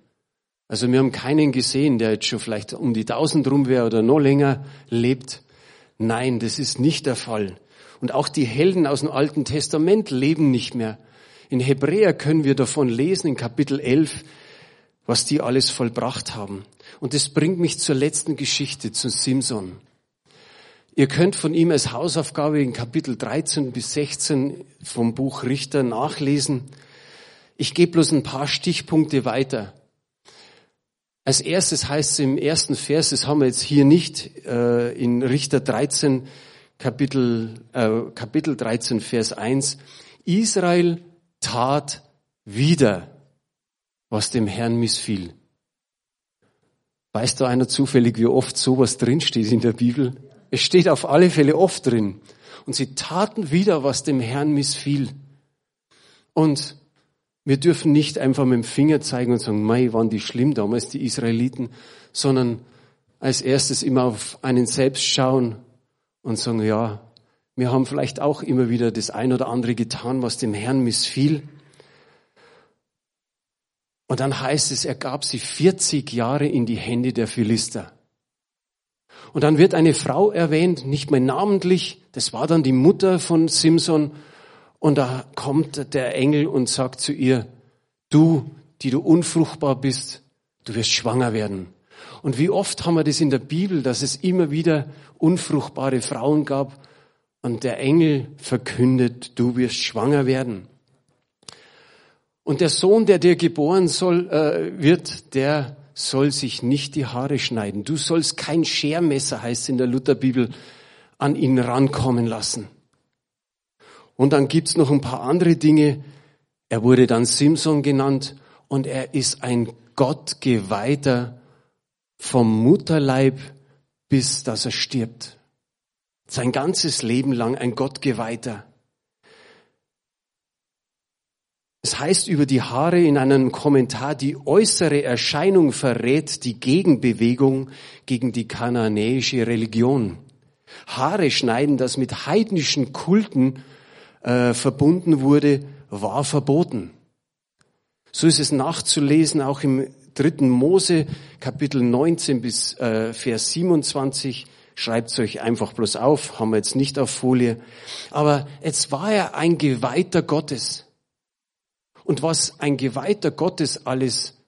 Also 0.67 0.91
wir 0.91 0.99
haben 0.99 1.11
keinen 1.11 1.51
gesehen, 1.51 1.99
der 1.99 2.13
jetzt 2.13 2.25
schon 2.25 2.39
vielleicht 2.39 2.73
um 2.73 2.93
die 2.93 3.05
tausend 3.05 3.49
rum 3.49 3.67
wäre 3.67 3.85
oder 3.85 4.01
noch 4.01 4.19
länger 4.19 4.65
lebt. 4.89 5.43
Nein, 5.97 6.39
das 6.39 6.57
ist 6.57 6.79
nicht 6.79 7.05
der 7.05 7.15
Fall. 7.15 7.57
Und 8.01 8.13
auch 8.13 8.27
die 8.27 8.45
Helden 8.45 8.87
aus 8.87 9.01
dem 9.01 9.11
Alten 9.11 9.45
Testament 9.45 10.09
leben 10.09 10.51
nicht 10.51 10.75
mehr. 10.75 10.97
In 11.49 11.59
Hebräer 11.59 12.13
können 12.13 12.43
wir 12.43 12.55
davon 12.55 12.89
lesen, 12.89 13.27
in 13.27 13.35
Kapitel 13.35 13.79
11, 13.79 14.23
was 15.05 15.25
die 15.25 15.41
alles 15.41 15.69
vollbracht 15.69 16.35
haben. 16.35 16.63
Und 16.99 17.13
das 17.13 17.29
bringt 17.29 17.59
mich 17.59 17.79
zur 17.79 17.95
letzten 17.95 18.35
Geschichte, 18.35 18.91
zu 18.91 19.09
Simson. 19.09 19.73
Ihr 20.95 21.07
könnt 21.07 21.35
von 21.35 21.53
ihm 21.53 21.71
als 21.71 21.91
Hausaufgabe 21.91 22.61
in 22.61 22.73
Kapitel 22.73 23.17
13 23.17 23.71
bis 23.71 23.93
16 23.93 24.63
vom 24.83 25.15
Buch 25.15 25.43
Richter 25.43 25.83
nachlesen. 25.83 26.61
Ich 27.55 27.73
gebe 27.73 27.93
bloß 27.93 28.11
ein 28.11 28.23
paar 28.23 28.47
Stichpunkte 28.47 29.25
weiter. 29.25 29.73
Als 31.25 31.39
erstes 31.39 31.87
heißt 31.87 32.11
es 32.13 32.19
im 32.19 32.37
ersten 32.37 32.75
Vers, 32.75 33.11
das 33.11 33.27
haben 33.27 33.39
wir 33.39 33.47
jetzt 33.47 33.61
hier 33.61 33.85
nicht, 33.85 34.45
äh, 34.45 34.91
in 34.93 35.23
Richter 35.23 35.61
13, 35.61 36.27
Kapitel, 36.77 37.53
äh, 37.71 38.11
Kapitel 38.13 38.57
13, 38.57 38.99
Vers 38.99 39.31
1, 39.31 39.77
Israel 40.25 41.01
tat 41.39 42.03
wieder, 42.43 43.09
was 44.09 44.31
dem 44.31 44.47
Herrn 44.47 44.75
missfiel. 44.75 45.33
Weißt 47.13 47.39
du 47.39 47.45
einer 47.45 47.67
zufällig, 47.67 48.17
wie 48.17 48.25
oft 48.25 48.57
sowas 48.57 48.97
drinsteht 48.97 49.51
in 49.51 49.61
der 49.61 49.73
Bibel? 49.73 50.15
Es 50.49 50.61
steht 50.61 50.89
auf 50.89 51.07
alle 51.07 51.29
Fälle 51.29 51.55
oft 51.55 51.85
drin. 51.85 52.19
Und 52.65 52.73
sie 52.73 52.95
taten 52.95 53.51
wieder, 53.51 53.83
was 53.83 54.03
dem 54.03 54.19
Herrn 54.19 54.51
missfiel. 54.51 55.09
Und 56.33 56.75
wir 57.45 57.57
dürfen 57.57 57.91
nicht 57.91 58.17
einfach 58.17 58.45
mit 58.45 58.55
dem 58.55 58.63
Finger 58.63 59.01
zeigen 59.01 59.33
und 59.33 59.39
sagen, 59.39 59.63
mei, 59.63 59.91
waren 59.93 60.09
die 60.09 60.19
schlimm 60.19 60.53
damals, 60.53 60.89
die 60.89 61.03
Israeliten, 61.03 61.69
sondern 62.11 62.61
als 63.19 63.41
erstes 63.41 63.83
immer 63.83 64.03
auf 64.03 64.39
einen 64.41 64.65
selbst 64.65 65.03
schauen 65.03 65.57
und 66.21 66.37
sagen, 66.37 66.61
ja, 66.61 67.01
wir 67.55 67.71
haben 67.71 67.85
vielleicht 67.85 68.19
auch 68.19 68.41
immer 68.41 68.69
wieder 68.69 68.91
das 68.91 69.09
ein 69.09 69.31
oder 69.31 69.47
andere 69.47 69.75
getan, 69.75 70.21
was 70.21 70.37
dem 70.37 70.53
Herrn 70.53 70.83
missfiel. 70.83 71.43
Und 74.07 74.19
dann 74.19 74.39
heißt 74.39 74.71
es, 74.71 74.85
er 74.85 74.95
gab 74.95 75.23
sie 75.23 75.39
40 75.39 76.11
Jahre 76.13 76.47
in 76.47 76.65
die 76.65 76.75
Hände 76.75 77.13
der 77.13 77.27
Philister. 77.27 77.91
Und 79.33 79.43
dann 79.43 79.57
wird 79.57 79.73
eine 79.73 79.93
Frau 79.93 80.31
erwähnt, 80.31 80.85
nicht 80.85 81.11
mehr 81.11 81.19
namentlich, 81.19 82.01
das 82.11 82.33
war 82.33 82.47
dann 82.47 82.63
die 82.63 82.71
Mutter 82.71 83.19
von 83.19 83.47
Simson. 83.47 84.11
Und 84.83 84.97
da 84.97 85.23
kommt 85.35 85.93
der 85.93 86.13
Engel 86.13 86.45
und 86.45 86.67
sagt 86.67 86.99
zu 86.99 87.13
ihr, 87.13 87.47
du, 88.09 88.51
die 88.81 88.89
du 88.89 88.99
unfruchtbar 88.99 89.79
bist, 89.79 90.23
du 90.65 90.75
wirst 90.75 90.89
schwanger 90.89 91.31
werden. 91.31 91.67
Und 92.21 92.37
wie 92.37 92.49
oft 92.49 92.85
haben 92.85 92.95
wir 92.95 93.05
das 93.05 93.21
in 93.21 93.29
der 93.29 93.39
Bibel, 93.39 93.81
dass 93.81 94.01
es 94.01 94.17
immer 94.17 94.51
wieder 94.51 94.87
unfruchtbare 95.17 96.01
Frauen 96.01 96.43
gab 96.43 96.85
und 97.41 97.63
der 97.63 97.79
Engel 97.79 98.27
verkündet, 98.35 99.39
du 99.39 99.55
wirst 99.55 99.77
schwanger 99.77 100.25
werden. 100.25 100.67
Und 102.43 102.59
der 102.59 102.67
Sohn, 102.67 103.05
der 103.05 103.19
dir 103.19 103.37
geboren 103.37 103.87
soll, 103.87 104.29
äh, 104.31 104.83
wird, 104.83 105.33
der 105.33 105.77
soll 105.93 106.33
sich 106.33 106.61
nicht 106.61 106.95
die 106.95 107.05
Haare 107.05 107.39
schneiden. 107.39 107.85
Du 107.85 107.95
sollst 107.95 108.35
kein 108.35 108.65
Schermesser, 108.65 109.41
heißt 109.43 109.69
in 109.69 109.77
der 109.77 109.87
Lutherbibel, 109.87 110.49
an 111.19 111.37
ihn 111.37 111.57
rankommen 111.57 112.25
lassen. 112.25 112.67
Und 114.23 114.31
dann 114.31 114.47
gibt's 114.47 114.77
noch 114.77 114.89
ein 114.89 115.01
paar 115.01 115.19
andere 115.19 115.57
Dinge. 115.57 116.01
Er 116.69 116.81
wurde 116.81 117.07
dann 117.07 117.25
Simson 117.25 117.83
genannt 117.83 118.37
und 118.69 118.87
er 118.87 119.13
ist 119.13 119.43
ein 119.43 119.73
Gottgeweihter 119.97 121.41
vom 122.15 122.49
Mutterleib 122.63 123.37
bis 124.07 124.43
dass 124.43 124.63
er 124.63 124.71
stirbt. 124.71 125.37
Sein 126.25 126.53
ganzes 126.53 127.03
Leben 127.03 127.33
lang 127.33 127.57
ein 127.57 127.75
Gottgeweihter. 127.75 128.65
Es 131.81 131.99
heißt 131.99 132.29
über 132.29 132.45
die 132.45 132.61
Haare 132.61 133.01
in 133.01 133.17
einem 133.17 133.51
Kommentar, 133.51 134.15
die 134.15 134.37
äußere 134.37 135.03
Erscheinung 135.03 135.73
verrät 135.73 136.45
die 136.45 136.61
Gegenbewegung 136.61 137.71
gegen 138.05 138.31
die 138.31 138.47
kananäische 138.47 139.47
Religion. 139.47 140.17
Haare 140.87 141.29
schneiden, 141.29 141.75
das 141.75 141.97
mit 141.97 142.25
heidnischen 142.25 142.93
Kulten 142.93 143.61
äh, 144.23 144.53
verbunden 144.53 145.21
wurde, 145.21 145.65
war 145.89 146.23
verboten. 146.23 146.91
So 148.11 148.27
ist 148.27 148.39
es 148.39 148.51
nachzulesen, 148.51 149.41
auch 149.41 149.63
im 149.63 149.87
dritten 150.13 150.49
Mose, 150.49 151.07
Kapitel 151.39 151.81
19 151.81 152.41
bis 152.41 152.77
äh, 152.79 153.13
Vers 153.13 153.51
27. 153.51 154.45
Schreibt 154.75 155.11
es 155.11 155.19
euch 155.19 155.41
einfach 155.41 155.73
bloß 155.73 155.97
auf, 155.97 156.39
haben 156.39 156.51
wir 156.51 156.57
jetzt 156.57 156.75
nicht 156.75 156.97
auf 156.97 157.09
Folie. 157.09 157.57
Aber 158.09 158.47
jetzt 158.63 158.91
war 158.91 159.11
er 159.11 159.35
ein 159.35 159.57
Geweihter 159.57 160.23
Gottes. 160.23 160.85
Und 162.03 162.21
was 162.21 162.59
ein 162.59 162.77
Geweihter 162.77 163.31
Gottes 163.31 163.85
alles 163.85 164.42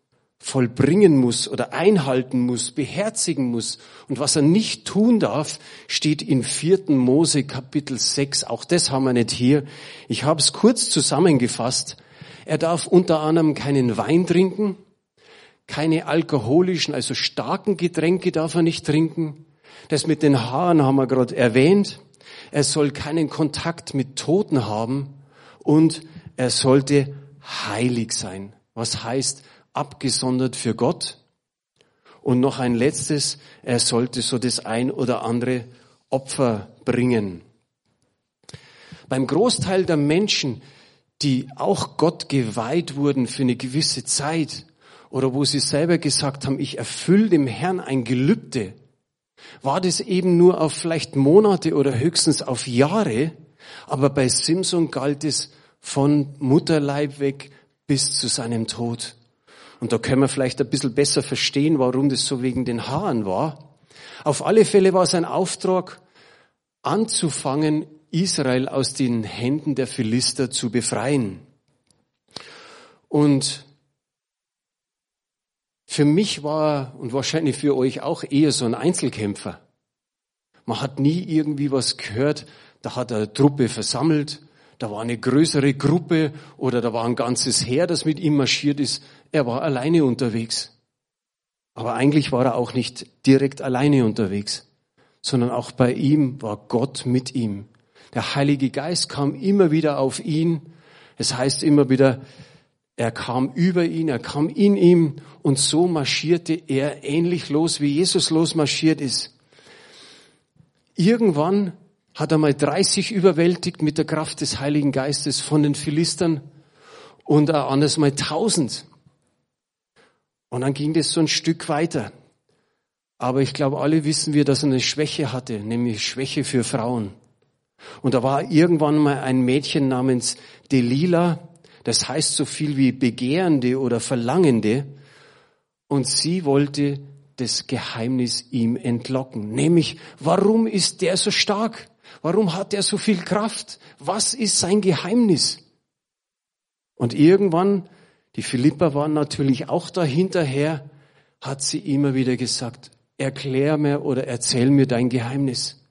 vollbringen 0.46 1.18
muss 1.18 1.48
oder 1.48 1.74
einhalten 1.74 2.42
muss, 2.42 2.70
beherzigen 2.70 3.48
muss 3.48 3.80
und 4.08 4.20
was 4.20 4.36
er 4.36 4.44
nicht 4.44 4.86
tun 4.86 5.20
darf, 5.20 5.58
steht 5.88 6.22
in 6.22 6.44
4. 6.44 6.92
Mose 6.92 7.46
Kapitel 7.46 7.98
6. 7.98 8.44
Auch 8.44 8.64
das 8.64 8.92
haben 8.92 9.06
wir 9.06 9.14
nicht 9.14 9.32
hier. 9.32 9.64
Ich 10.08 10.24
habe 10.24 10.40
es 10.40 10.54
kurz 10.54 10.92
zusammengefasst. 10.92 11.98
Er 12.46 12.60
darf 12.60 12.86
unter 12.86 13.22
anderem 13.22 13.56
keinen 13.56 13.98
Wein 13.98 14.28
trinken, 14.28 14.78
keine 15.66 16.06
alkoholischen, 16.06 16.94
also 16.94 17.16
starken 17.16 17.76
Getränke 17.76 18.32
darf 18.32 18.54
er 18.54 18.62
nicht 18.62 18.86
trinken. 18.86 19.48
Das 19.88 20.06
mit 20.06 20.22
den 20.22 20.40
Haaren 20.40 20.84
haben 20.84 20.98
wir 20.98 21.08
gerade 21.08 21.36
erwähnt. 21.36 22.00
Er 22.52 22.64
soll 22.64 22.92
keinen 22.92 23.32
Kontakt 23.32 23.96
mit 23.96 24.16
Toten 24.16 24.68
haben 24.68 25.16
und 25.64 26.02
er 26.38 26.52
sollte 26.52 27.16
heilig 27.42 28.12
sein. 28.12 28.54
Was 28.76 29.04
heißt 29.04 29.44
abgesondert 29.76 30.56
für 30.56 30.76
Gott? 30.76 31.18
Und 32.22 32.40
noch 32.40 32.60
ein 32.60 32.74
letztes, 32.74 33.38
er 33.62 33.80
sollte 33.80 34.22
so 34.22 34.40
das 34.40 34.66
ein 34.66 34.90
oder 34.90 35.24
andere 35.24 35.66
Opfer 36.10 36.70
bringen. 36.84 37.42
Beim 39.08 39.28
Großteil 39.28 39.86
der 39.86 39.98
Menschen, 39.98 40.62
die 41.22 41.48
auch 41.56 41.98
Gott 41.98 42.30
geweiht 42.30 42.96
wurden 42.96 43.28
für 43.28 43.44
eine 43.44 43.56
gewisse 43.56 44.04
Zeit 44.04 44.66
oder 45.10 45.34
wo 45.34 45.46
sie 45.46 45.60
selber 45.60 45.98
gesagt 45.98 46.46
haben, 46.46 46.60
ich 46.60 46.78
erfülle 46.78 47.30
dem 47.30 47.48
Herrn 47.48 47.80
ein 47.80 48.04
Gelübde, 48.04 48.74
war 49.62 49.82
das 49.82 50.00
eben 50.00 50.38
nur 50.38 50.60
auf 50.62 50.74
vielleicht 50.74 51.16
Monate 51.16 51.76
oder 51.76 51.98
höchstens 51.98 52.42
auf 52.42 52.68
Jahre, 52.68 53.32
aber 53.88 54.10
bei 54.10 54.28
Simson 54.28 54.92
galt 54.92 55.24
es 55.24 55.52
von 55.80 56.36
Mutterleib 56.40 57.20
weg 57.20 57.52
bis 57.88 58.18
zu 58.18 58.28
seinem 58.28 58.68
Tod. 58.68 59.16
Und 59.80 59.92
da 59.92 59.98
können 59.98 60.22
wir 60.22 60.28
vielleicht 60.28 60.62
ein 60.62 60.70
bisschen 60.70 60.96
besser 60.96 61.22
verstehen, 61.22 61.80
warum 61.80 62.10
das 62.10 62.26
so 62.26 62.42
wegen 62.42 62.66
den 62.66 62.88
Haaren 62.88 63.26
war. 63.26 63.76
Auf 64.24 64.46
alle 64.46 64.66
Fälle 64.66 64.94
war 64.94 65.06
sein 65.06 65.26
Auftrag, 65.26 66.02
anzufangen, 66.82 67.86
Israel 68.12 68.70
aus 68.70 68.94
den 68.94 69.24
Händen 69.24 69.76
der 69.76 69.88
Philister 69.88 70.50
zu 70.50 70.70
befreien. 70.70 71.40
Und 73.10 73.66
für 75.86 76.06
mich 76.06 76.44
war 76.44 76.96
und 77.00 77.14
wahrscheinlich 77.14 77.58
für 77.58 77.76
euch 77.76 78.02
auch 78.02 78.24
eher 78.30 78.52
so 78.52 78.66
ein 78.66 78.76
Einzelkämpfer. 78.76 79.62
Man 80.66 80.82
hat 80.82 81.00
nie 81.00 81.24
irgendwie 81.24 81.72
was 81.72 81.98
gehört, 81.98 82.46
da 82.82 82.96
hat 82.96 83.12
er 83.12 83.34
Truppe 83.34 83.70
versammelt 83.70 84.45
da 84.78 84.92
war 84.92 85.02
eine 85.02 85.18
größere 85.18 85.74
Gruppe 85.74 86.34
oder 86.58 86.82
da 86.82 86.94
war 86.94 87.06
ein 87.06 87.16
ganzes 87.16 87.66
Heer, 87.66 87.88
das 87.88 88.06
mit 88.06 88.20
ihm 88.20 88.36
marschiert 88.36 88.80
ist. 88.80 89.04
Er 89.32 89.46
war 89.46 89.62
alleine 89.62 90.04
unterwegs. 90.04 90.78
Aber 91.74 91.94
eigentlich 91.94 92.32
war 92.32 92.46
er 92.46 92.56
auch 92.56 92.74
nicht 92.74 93.06
direkt 93.26 93.62
alleine 93.62 94.06
unterwegs, 94.06 94.68
sondern 95.22 95.52
auch 95.52 95.72
bei 95.72 95.94
ihm 95.94 96.42
war 96.42 96.58
Gott 96.68 97.06
mit 97.06 97.36
ihm. 97.36 97.66
Der 98.14 98.36
Heilige 98.36 98.70
Geist 98.70 99.10
kam 99.10 99.36
immer 99.36 99.72
wieder 99.72 100.00
auf 100.00 100.24
ihn. 100.24 100.62
Es 101.18 101.36
heißt 101.36 101.64
immer 101.64 101.90
wieder, 101.90 102.22
er 102.96 103.12
kam 103.12 103.52
über 103.54 103.84
ihn, 103.84 104.08
er 104.08 104.20
kam 104.20 104.48
in 104.48 104.78
ihm 104.78 105.18
und 105.42 105.60
so 105.60 105.86
marschierte 105.88 106.54
er 106.54 107.04
ähnlich 107.04 107.50
los, 107.50 107.82
wie 107.82 107.92
Jesus 107.92 108.30
losmarschiert 108.30 109.02
ist. 109.02 109.38
Irgendwann 110.96 111.74
hat 112.16 112.32
einmal 112.32 112.54
30 112.54 113.12
überwältigt 113.12 113.82
mit 113.82 113.98
der 113.98 114.06
Kraft 114.06 114.40
des 114.40 114.62
Heiligen 114.62 114.94
Geistes 114.94 115.42
von 115.42 115.62
den 115.62 115.76
Philistern 115.76 116.42
und 117.26 117.50
ein 117.50 117.56
anderes 117.56 117.98
Mal 117.98 118.12
1000. 118.12 118.86
Und 120.50 120.62
dann 120.62 120.74
ging 120.74 120.94
das 120.94 121.12
so 121.12 121.20
ein 121.20 121.28
Stück 121.28 121.68
weiter. 121.68 122.14
Aber 123.18 123.42
ich 123.42 123.54
glaube, 123.54 123.82
alle 123.82 124.06
wissen 124.06 124.34
wir, 124.34 124.46
dass 124.46 124.64
er 124.64 124.70
eine 124.70 124.80
Schwäche 124.80 125.34
hatte, 125.34 125.60
nämlich 125.60 126.06
Schwäche 126.06 126.46
für 126.46 126.64
Frauen. 126.64 127.12
Und 128.02 128.14
da 128.14 128.24
war 128.24 128.50
irgendwann 128.50 128.98
mal 128.98 129.20
ein 129.20 129.42
Mädchen 129.42 129.90
namens 129.90 130.38
Delila, 130.72 131.50
das 131.84 132.08
heißt 132.08 132.36
so 132.36 132.46
viel 132.46 132.78
wie 132.78 132.94
Begehrende 132.94 133.80
oder 133.80 134.00
Verlangende. 134.00 134.86
Und 135.88 136.08
sie 136.08 136.46
wollte 136.46 137.00
das 137.36 137.68
Geheimnis 137.68 138.46
ihm 138.52 138.78
entlocken. 138.78 139.52
Nämlich, 139.52 139.98
warum 140.20 140.68
ist 140.68 141.02
der 141.02 141.18
so 141.18 141.32
stark? 141.32 141.90
Warum 142.26 142.56
hat 142.56 142.74
er 142.74 142.82
so 142.82 142.98
viel 142.98 143.18
Kraft? 143.18 143.78
Was 144.00 144.34
ist 144.34 144.60
sein 144.60 144.82
Geheimnis? 144.82 145.60
Und 146.96 147.14
irgendwann, 147.14 147.88
die 148.36 148.42
Philippa 148.42 148.96
waren 148.96 149.14
natürlich 149.14 149.70
auch 149.70 149.92
dahinterher, 149.92 150.90
hat 151.40 151.62
sie 151.62 151.78
immer 151.78 152.16
wieder 152.16 152.36
gesagt, 152.36 152.90
erklär 153.20 153.78
mir 153.78 154.04
oder 154.04 154.26
erzähl 154.26 154.72
mir 154.72 154.88
dein 154.88 155.10
Geheimnis. 155.10 155.86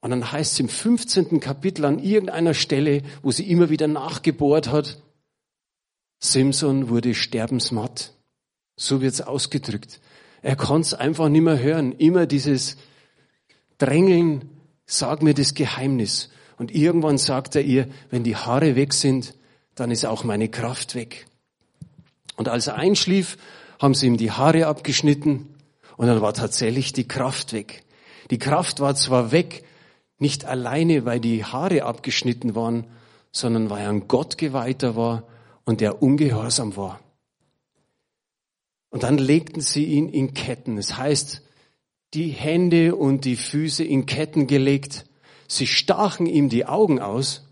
Und 0.00 0.10
dann 0.10 0.32
heißt 0.32 0.54
es 0.54 0.58
im 0.58 0.68
15. 0.68 1.38
Kapitel 1.38 1.84
an 1.84 2.00
irgendeiner 2.00 2.54
Stelle, 2.54 3.04
wo 3.22 3.30
sie 3.30 3.48
immer 3.48 3.70
wieder 3.70 3.86
nachgebohrt 3.86 4.72
hat, 4.72 5.00
Simson 6.18 6.88
wurde 6.88 7.14
sterbensmatt. 7.14 8.12
So 8.74 9.02
wird's 9.02 9.20
ausgedrückt. 9.20 10.00
Er 10.42 10.56
konnte 10.56 10.86
es 10.86 10.94
einfach 10.94 11.28
nicht 11.28 11.42
mehr 11.42 11.60
hören. 11.60 11.92
Immer 11.92 12.26
dieses 12.26 12.76
Drängeln, 13.78 14.57
sag 14.88 15.22
mir 15.22 15.34
das 15.34 15.54
Geheimnis. 15.54 16.30
Und 16.56 16.74
irgendwann 16.74 17.18
sagt 17.18 17.54
er 17.54 17.62
ihr, 17.62 17.86
wenn 18.10 18.24
die 18.24 18.34
Haare 18.34 18.74
weg 18.74 18.92
sind, 18.92 19.34
dann 19.76 19.92
ist 19.92 20.04
auch 20.04 20.24
meine 20.24 20.48
Kraft 20.48 20.96
weg. 20.96 21.26
Und 22.34 22.48
als 22.48 22.66
er 22.66 22.74
einschlief, 22.74 23.38
haben 23.78 23.94
sie 23.94 24.06
ihm 24.06 24.16
die 24.16 24.32
Haare 24.32 24.66
abgeschnitten 24.66 25.54
und 25.96 26.08
dann 26.08 26.20
war 26.20 26.34
tatsächlich 26.34 26.92
die 26.92 27.06
Kraft 27.06 27.52
weg. 27.52 27.84
Die 28.32 28.38
Kraft 28.38 28.80
war 28.80 28.96
zwar 28.96 29.30
weg, 29.30 29.62
nicht 30.18 30.44
alleine, 30.44 31.04
weil 31.04 31.20
die 31.20 31.44
Haare 31.44 31.84
abgeschnitten 31.84 32.56
waren, 32.56 32.86
sondern 33.30 33.70
weil 33.70 33.82
er 33.82 33.90
ein 33.90 34.08
Gottgeweihter 34.08 34.96
war 34.96 35.24
und 35.64 35.80
der 35.80 36.02
ungehorsam 36.02 36.76
war. 36.76 36.98
Und 38.90 39.02
dann 39.04 39.18
legten 39.18 39.60
sie 39.60 39.84
ihn 39.84 40.08
in 40.08 40.34
Ketten. 40.34 40.76
Das 40.76 40.96
heißt, 40.96 41.42
die 42.14 42.28
Hände 42.28 42.96
und 42.96 43.24
die 43.24 43.36
Füße 43.36 43.84
in 43.84 44.06
Ketten 44.06 44.46
gelegt. 44.46 45.04
Sie 45.46 45.66
stachen 45.66 46.26
ihm 46.26 46.48
die 46.48 46.66
Augen 46.66 47.00
aus. 47.00 47.44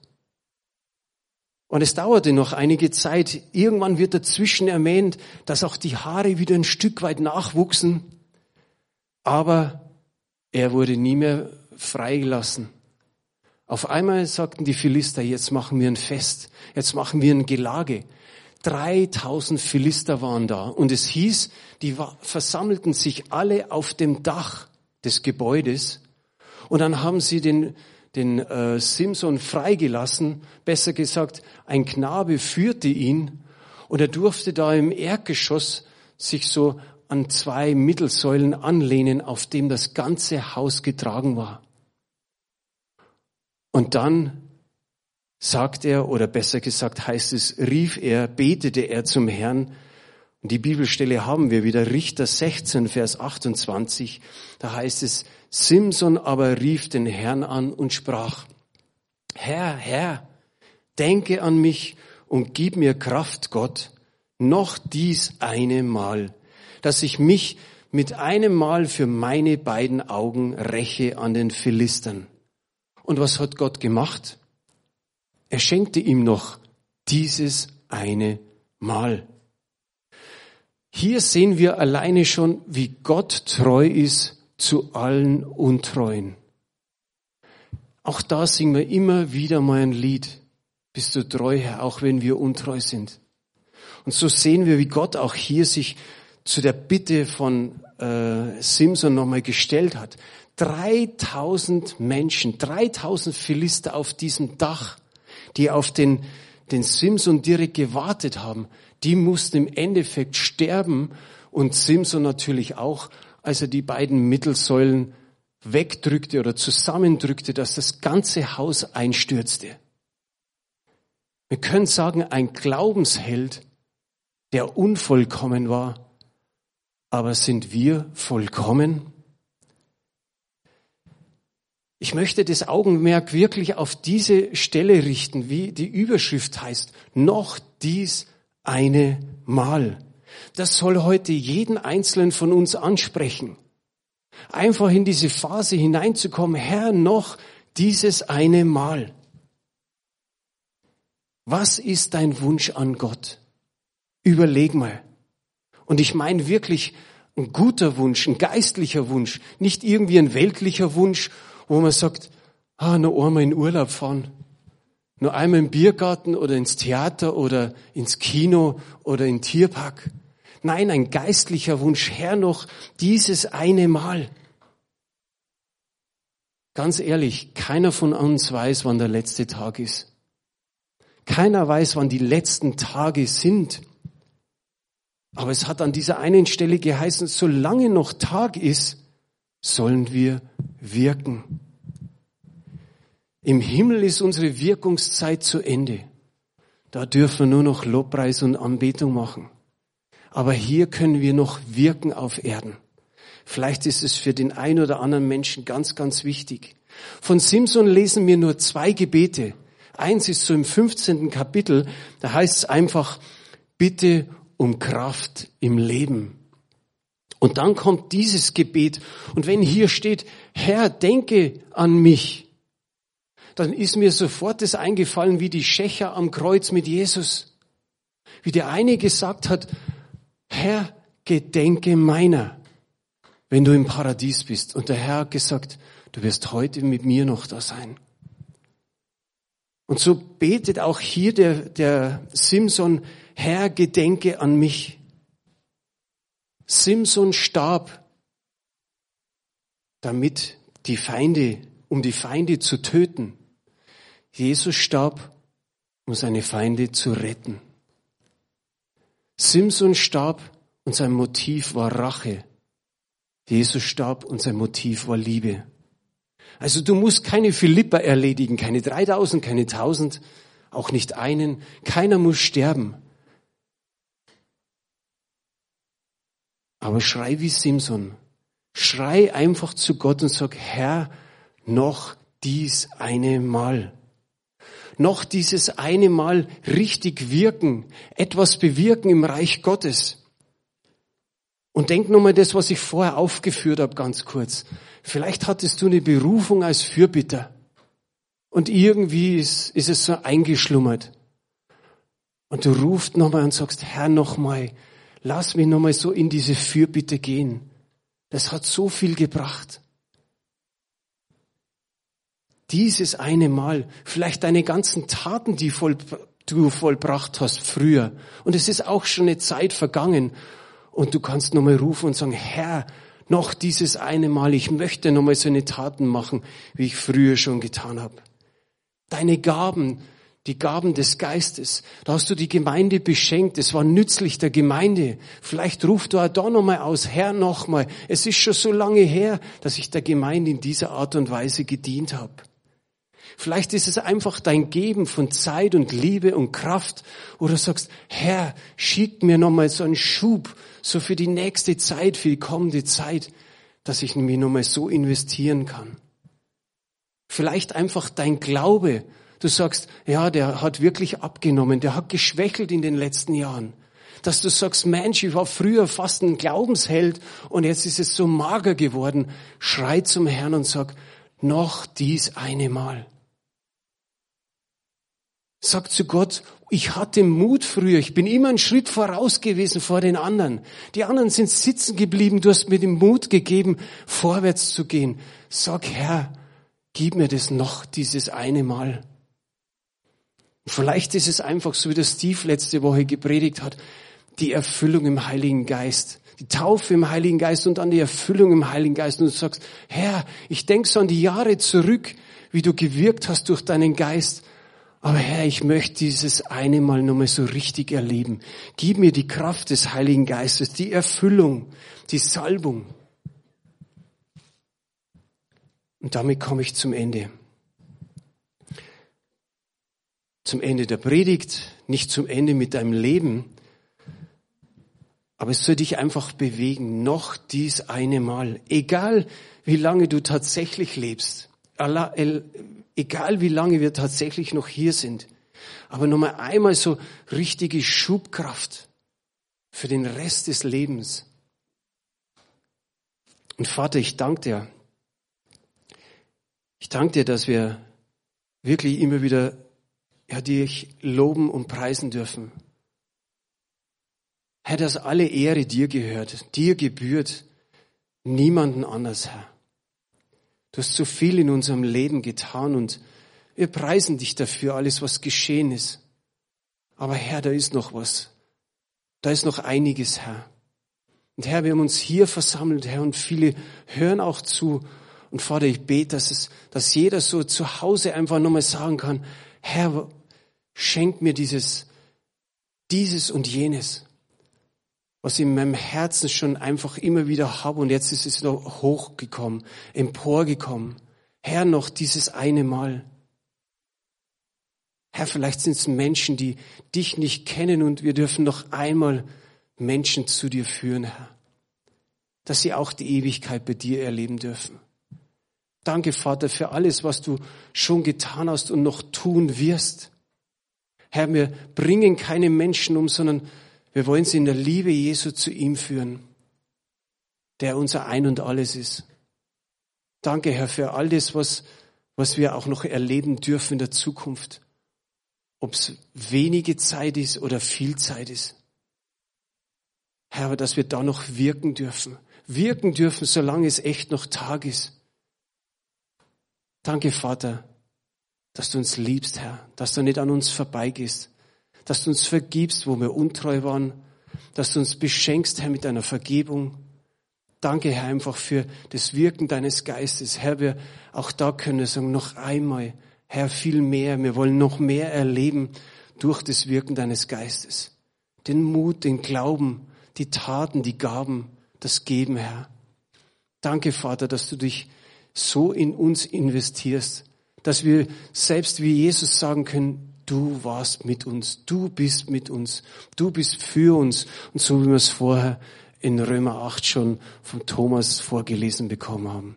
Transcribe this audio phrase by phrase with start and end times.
[1.68, 3.42] Und es dauerte noch einige Zeit.
[3.52, 8.04] Irgendwann wird dazwischen erwähnt, dass auch die Haare wieder ein Stück weit nachwuchsen.
[9.24, 9.90] Aber
[10.52, 12.68] er wurde nie mehr freigelassen.
[13.66, 18.04] Auf einmal sagten die Philister, jetzt machen wir ein Fest, jetzt machen wir ein Gelage.
[18.66, 20.64] 3000 Philister waren da.
[20.66, 21.50] Und es hieß,
[21.82, 24.68] die versammelten sich alle auf dem Dach
[25.04, 26.00] des Gebäudes.
[26.68, 27.76] Und dann haben sie den,
[28.16, 33.44] den äh, Simson freigelassen, besser gesagt, ein Knabe führte ihn.
[33.88, 35.86] Und er durfte da im Erdgeschoss
[36.18, 41.62] sich so an zwei Mittelsäulen anlehnen, auf dem das ganze Haus getragen war.
[43.70, 44.45] Und dann
[45.38, 49.72] sagt er, oder besser gesagt heißt es, rief er, betete er zum Herrn.
[50.42, 54.20] Und die Bibelstelle haben wir wieder, Richter 16, Vers 28.
[54.58, 58.46] Da heißt es, Simson aber rief den Herrn an und sprach,
[59.34, 60.26] Herr, Herr,
[60.98, 61.96] denke an mich
[62.26, 63.90] und gib mir Kraft, Gott,
[64.38, 66.34] noch dies eine Mal,
[66.82, 67.58] dass ich mich
[67.90, 72.26] mit einem Mal für meine beiden Augen räche an den Philistern.
[73.02, 74.38] Und was hat Gott gemacht?
[75.48, 76.58] Er schenkte ihm noch
[77.08, 78.38] dieses eine
[78.78, 79.26] Mal.
[80.90, 86.36] Hier sehen wir alleine schon, wie Gott treu ist zu allen Untreuen.
[88.02, 90.40] Auch da singen wir immer wieder mal ein Lied.
[90.92, 93.20] Bist du treu, Herr, auch wenn wir untreu sind.
[94.04, 95.96] Und so sehen wir, wie Gott auch hier sich
[96.44, 100.16] zu der Bitte von äh, Simson nochmal gestellt hat.
[100.56, 104.96] 3000 Menschen, 3000 Philister auf diesem Dach,
[105.56, 106.24] die auf den,
[106.70, 108.68] den Simson direkt gewartet haben,
[109.02, 111.10] die mussten im Endeffekt sterben
[111.50, 113.10] und Simson natürlich auch,
[113.42, 115.14] als er die beiden Mittelsäulen
[115.62, 119.76] wegdrückte oder zusammendrückte, dass das ganze Haus einstürzte.
[121.48, 123.62] Wir können sagen, ein Glaubensheld,
[124.52, 126.10] der unvollkommen war,
[127.10, 129.12] aber sind wir vollkommen?
[131.98, 138.26] Ich möchte das Augenmerk wirklich auf diese Stelle richten, wie die Überschrift heißt, noch dies
[138.62, 139.98] eine Mal.
[140.54, 143.56] Das soll heute jeden Einzelnen von uns ansprechen.
[144.50, 147.38] Einfach in diese Phase hineinzukommen, Herr, noch
[147.78, 149.14] dieses eine Mal.
[151.46, 153.38] Was ist dein Wunsch an Gott?
[154.22, 155.02] Überleg mal.
[155.86, 156.92] Und ich meine wirklich
[157.36, 161.30] ein guter Wunsch, ein geistlicher Wunsch, nicht irgendwie ein weltlicher Wunsch,
[161.68, 162.30] wo man sagt,
[162.76, 164.28] ah, nur einmal in Urlaub fahren,
[165.18, 170.10] nur einmal im Biergarten oder ins Theater oder ins Kino oder in Tierpark.
[170.62, 172.66] Nein, ein geistlicher Wunsch, Herr, noch
[173.00, 174.30] dieses eine Mal.
[176.74, 180.12] Ganz ehrlich, keiner von uns weiß, wann der letzte Tag ist.
[181.24, 183.80] Keiner weiß, wann die letzten Tage sind.
[185.34, 189.05] Aber es hat an dieser einen Stelle geheißen, solange noch Tag ist,
[189.74, 190.40] sollen wir
[190.80, 191.60] wirken.
[193.42, 196.00] Im Himmel ist unsere Wirkungszeit zu Ende.
[196.90, 199.50] Da dürfen wir nur noch Lobpreis und Anbetung machen.
[200.30, 202.76] Aber hier können wir noch wirken auf Erden.
[203.44, 206.76] Vielleicht ist es für den einen oder anderen Menschen ganz, ganz wichtig.
[207.20, 209.54] Von Simson lesen wir nur zwei Gebete.
[209.96, 211.30] Eins ist so im 15.
[211.30, 211.86] Kapitel,
[212.20, 213.18] da heißt es einfach,
[213.78, 214.26] bitte
[214.56, 216.35] um Kraft im Leben.
[217.38, 219.00] Und dann kommt dieses Gebet.
[219.34, 222.48] Und wenn hier steht, Herr, denke an mich,
[223.54, 227.56] dann ist mir sofort das eingefallen, wie die Schächer am Kreuz mit Jesus.
[228.42, 229.68] Wie der eine gesagt hat,
[230.48, 230.94] Herr,
[231.24, 232.58] gedenke meiner,
[233.48, 234.76] wenn du im Paradies bist.
[234.76, 235.78] Und der Herr hat gesagt,
[236.12, 237.98] du wirst heute mit mir noch da sein.
[239.86, 243.02] Und so betet auch hier der, der Simson,
[243.34, 244.98] Herr, gedenke an mich.
[246.66, 248.04] Simson starb,
[250.00, 253.38] damit die Feinde, um die Feinde zu töten.
[254.32, 255.32] Jesus starb,
[256.06, 257.60] um seine Feinde zu retten.
[259.36, 260.42] Simson starb
[260.84, 262.44] und sein Motiv war Rache.
[263.48, 265.64] Jesus starb und sein Motiv war Liebe.
[266.58, 270.20] Also du musst keine Philippa erledigen, keine 3000, keine 1000,
[270.70, 271.62] auch nicht einen.
[271.84, 272.94] Keiner muss sterben.
[276.80, 278.14] Aber schrei wie Simson.
[278.74, 281.10] Schrei einfach zu Gott und sag, Herr,
[281.64, 283.92] noch dies eine Mal.
[284.98, 290.22] Noch dieses eine Mal richtig wirken, etwas bewirken im Reich Gottes.
[291.72, 294.64] Und denk nochmal das, was ich vorher aufgeführt habe, ganz kurz.
[295.02, 297.54] Vielleicht hattest du eine Berufung als Fürbitter.
[298.48, 301.12] Und irgendwie ist, ist es so eingeschlummert.
[302.48, 304.70] Und du rufst nochmal und sagst, Herr, nochmal,
[305.26, 307.60] lass mich nochmal so in diese Fürbitte gehen.
[308.30, 309.80] Das hat so viel gebracht.
[312.70, 315.96] Dieses eine Mal, vielleicht deine ganzen Taten, die voll,
[316.46, 318.12] du vollbracht hast früher.
[318.44, 320.32] Und es ist auch schon eine Zeit vergangen.
[320.92, 322.86] Und du kannst nochmal rufen und sagen, Herr,
[323.28, 326.42] noch dieses eine Mal, ich möchte nochmal so eine Taten machen,
[326.74, 328.14] wie ich früher schon getan habe.
[329.08, 329.98] Deine Gaben,
[330.46, 331.82] die Gaben des Geistes.
[332.04, 333.58] Da hast du die Gemeinde beschenkt.
[333.58, 335.18] Es war nützlich der Gemeinde.
[335.42, 337.86] Vielleicht ruft du auch da nochmal aus, Herr, nochmal.
[338.08, 341.64] Es ist schon so lange her, dass ich der Gemeinde in dieser Art und Weise
[341.64, 342.34] gedient habe.
[343.36, 347.02] Vielleicht ist es einfach dein Geben von Zeit und Liebe und Kraft.
[347.38, 352.30] Oder sagst, Herr, schick mir nochmal so einen Schub, so für die nächste Zeit, für
[352.30, 353.30] die kommende Zeit,
[353.84, 355.96] dass ich mich nochmal so investieren kann.
[357.28, 359.04] Vielleicht einfach dein Glaube,
[359.40, 363.72] Du sagst, ja, der hat wirklich abgenommen, der hat geschwächelt in den letzten Jahren.
[364.22, 368.26] Dass du sagst, Mensch, ich war früher fast ein Glaubensheld und jetzt ist es so
[368.26, 369.28] mager geworden.
[369.58, 370.94] Schrei zum Herrn und sag,
[371.40, 373.06] noch dies eine Mal.
[375.60, 380.00] Sag zu Gott, ich hatte Mut früher, ich bin immer einen Schritt voraus gewesen vor
[380.00, 380.60] den anderen.
[380.94, 385.18] Die anderen sind sitzen geblieben, du hast mir den Mut gegeben, vorwärts zu gehen.
[385.48, 386.32] Sag, Herr,
[386.92, 389.02] gib mir das noch dieses eine Mal.
[390.66, 393.76] Vielleicht ist es einfach so, wie der Steve letzte Woche gepredigt hat,
[394.38, 396.20] die Erfüllung im Heiligen Geist.
[396.40, 399.20] Die Taufe im Heiligen Geist und dann die Erfüllung im Heiligen Geist.
[399.20, 402.14] Und du sagst, Herr, ich denke so an die Jahre zurück,
[402.50, 404.42] wie du gewirkt hast durch deinen Geist.
[405.00, 408.40] Aber Herr, ich möchte dieses eine Mal nochmal so richtig erleben.
[408.76, 411.68] Gib mir die Kraft des Heiligen Geistes, die Erfüllung,
[412.10, 412.86] die Salbung.
[416.00, 417.30] Und damit komme ich zum Ende
[420.56, 423.44] zum Ende der Predigt, nicht zum Ende mit deinem Leben,
[425.36, 429.26] aber es soll dich einfach bewegen, noch dies eine Mal, egal
[429.66, 435.26] wie lange du tatsächlich lebst, egal wie lange wir tatsächlich noch hier sind,
[435.90, 436.96] aber nochmal einmal so
[437.30, 438.88] richtige Schubkraft
[439.70, 441.26] für den Rest des Lebens.
[443.58, 444.68] Und Vater, ich danke dir.
[446.78, 447.78] Ich danke dir, dass wir
[448.62, 449.65] wirklich immer wieder
[450.28, 452.52] ja, dich loben und preisen dürfen.
[454.62, 457.44] Herr, dass alle Ehre dir gehört, dir gebührt,
[458.24, 459.48] niemanden anders, Herr.
[460.72, 463.00] Du hast so viel in unserem Leben getan und
[463.54, 466.00] wir preisen dich dafür, alles, was geschehen ist.
[466.96, 468.30] Aber Herr, da ist noch was.
[469.22, 470.48] Da ist noch einiges, Herr.
[471.36, 473.54] Und Herr, wir haben uns hier versammelt, Herr, und viele
[473.86, 474.82] hören auch zu.
[475.30, 479.24] Und Vater, ich bete, dass es, dass jeder so zu Hause einfach nochmal sagen kann,
[479.68, 480.08] Herr,
[480.74, 481.86] schenk mir dieses,
[482.92, 484.04] dieses und jenes,
[485.22, 488.80] was ich in meinem Herzen schon einfach immer wieder habe und jetzt ist es noch
[488.80, 490.94] hochgekommen, emporgekommen.
[491.42, 493.04] Herr, noch dieses eine Mal.
[495.12, 496.54] Herr, vielleicht sind es Menschen, die
[496.94, 499.24] dich nicht kennen und wir dürfen noch einmal
[499.78, 501.36] Menschen zu dir führen, Herr.
[502.44, 504.78] Dass sie auch die Ewigkeit bei dir erleben dürfen.
[505.86, 507.38] Danke, Vater, für alles, was du
[507.72, 510.10] schon getan hast und noch tun wirst.
[511.10, 511.46] Herr, wir
[511.76, 513.48] bringen keine Menschen um, sondern
[513.92, 516.24] wir wollen sie in der Liebe Jesu zu ihm führen,
[517.60, 519.04] der unser Ein und alles ist.
[520.22, 521.62] Danke, Herr, für all das, was,
[522.16, 524.62] was wir auch noch erleben dürfen in der Zukunft.
[525.60, 528.56] Ob es wenige Zeit ist oder viel Zeit ist.
[530.30, 532.18] Herr, dass wir da noch wirken dürfen.
[532.48, 534.95] Wirken dürfen, solange es echt noch Tag ist.
[536.86, 537.64] Danke, Vater,
[538.52, 541.30] dass du uns liebst, Herr, dass du nicht an uns vorbeigehst,
[541.84, 543.92] dass du uns vergibst, wo wir untreu waren,
[544.54, 546.78] dass du uns beschenkst, Herr, mit deiner Vergebung.
[547.60, 550.38] Danke, Herr, einfach für das Wirken deines Geistes.
[550.38, 550.76] Herr, wir
[551.10, 552.94] auch da können sagen, noch einmal,
[553.26, 554.22] Herr, viel mehr.
[554.22, 555.70] Wir wollen noch mehr erleben
[556.20, 557.96] durch das Wirken deines Geistes.
[558.46, 562.68] Den Mut, den Glauben, die Taten, die Gaben, das Geben, Herr.
[563.60, 564.88] Danke, Vater, dass du dich
[565.36, 567.24] so in uns investierst,
[567.62, 572.82] dass wir selbst wie Jesus sagen können, du warst mit uns, du bist mit uns,
[573.16, 574.26] du bist für uns.
[574.52, 575.60] Und so wie wir es vorher
[576.00, 579.56] in Römer 8 schon von Thomas vorgelesen bekommen haben.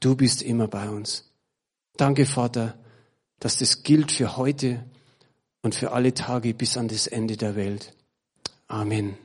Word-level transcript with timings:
Du 0.00 0.14
bist 0.14 0.42
immer 0.42 0.68
bei 0.68 0.88
uns. 0.88 1.24
Danke, 1.96 2.26
Vater, 2.26 2.78
dass 3.40 3.58
das 3.58 3.82
gilt 3.82 4.12
für 4.12 4.36
heute 4.36 4.84
und 5.62 5.74
für 5.74 5.92
alle 5.92 6.14
Tage 6.14 6.54
bis 6.54 6.76
an 6.76 6.88
das 6.88 7.06
Ende 7.06 7.36
der 7.36 7.56
Welt. 7.56 7.92
Amen. 8.68 9.18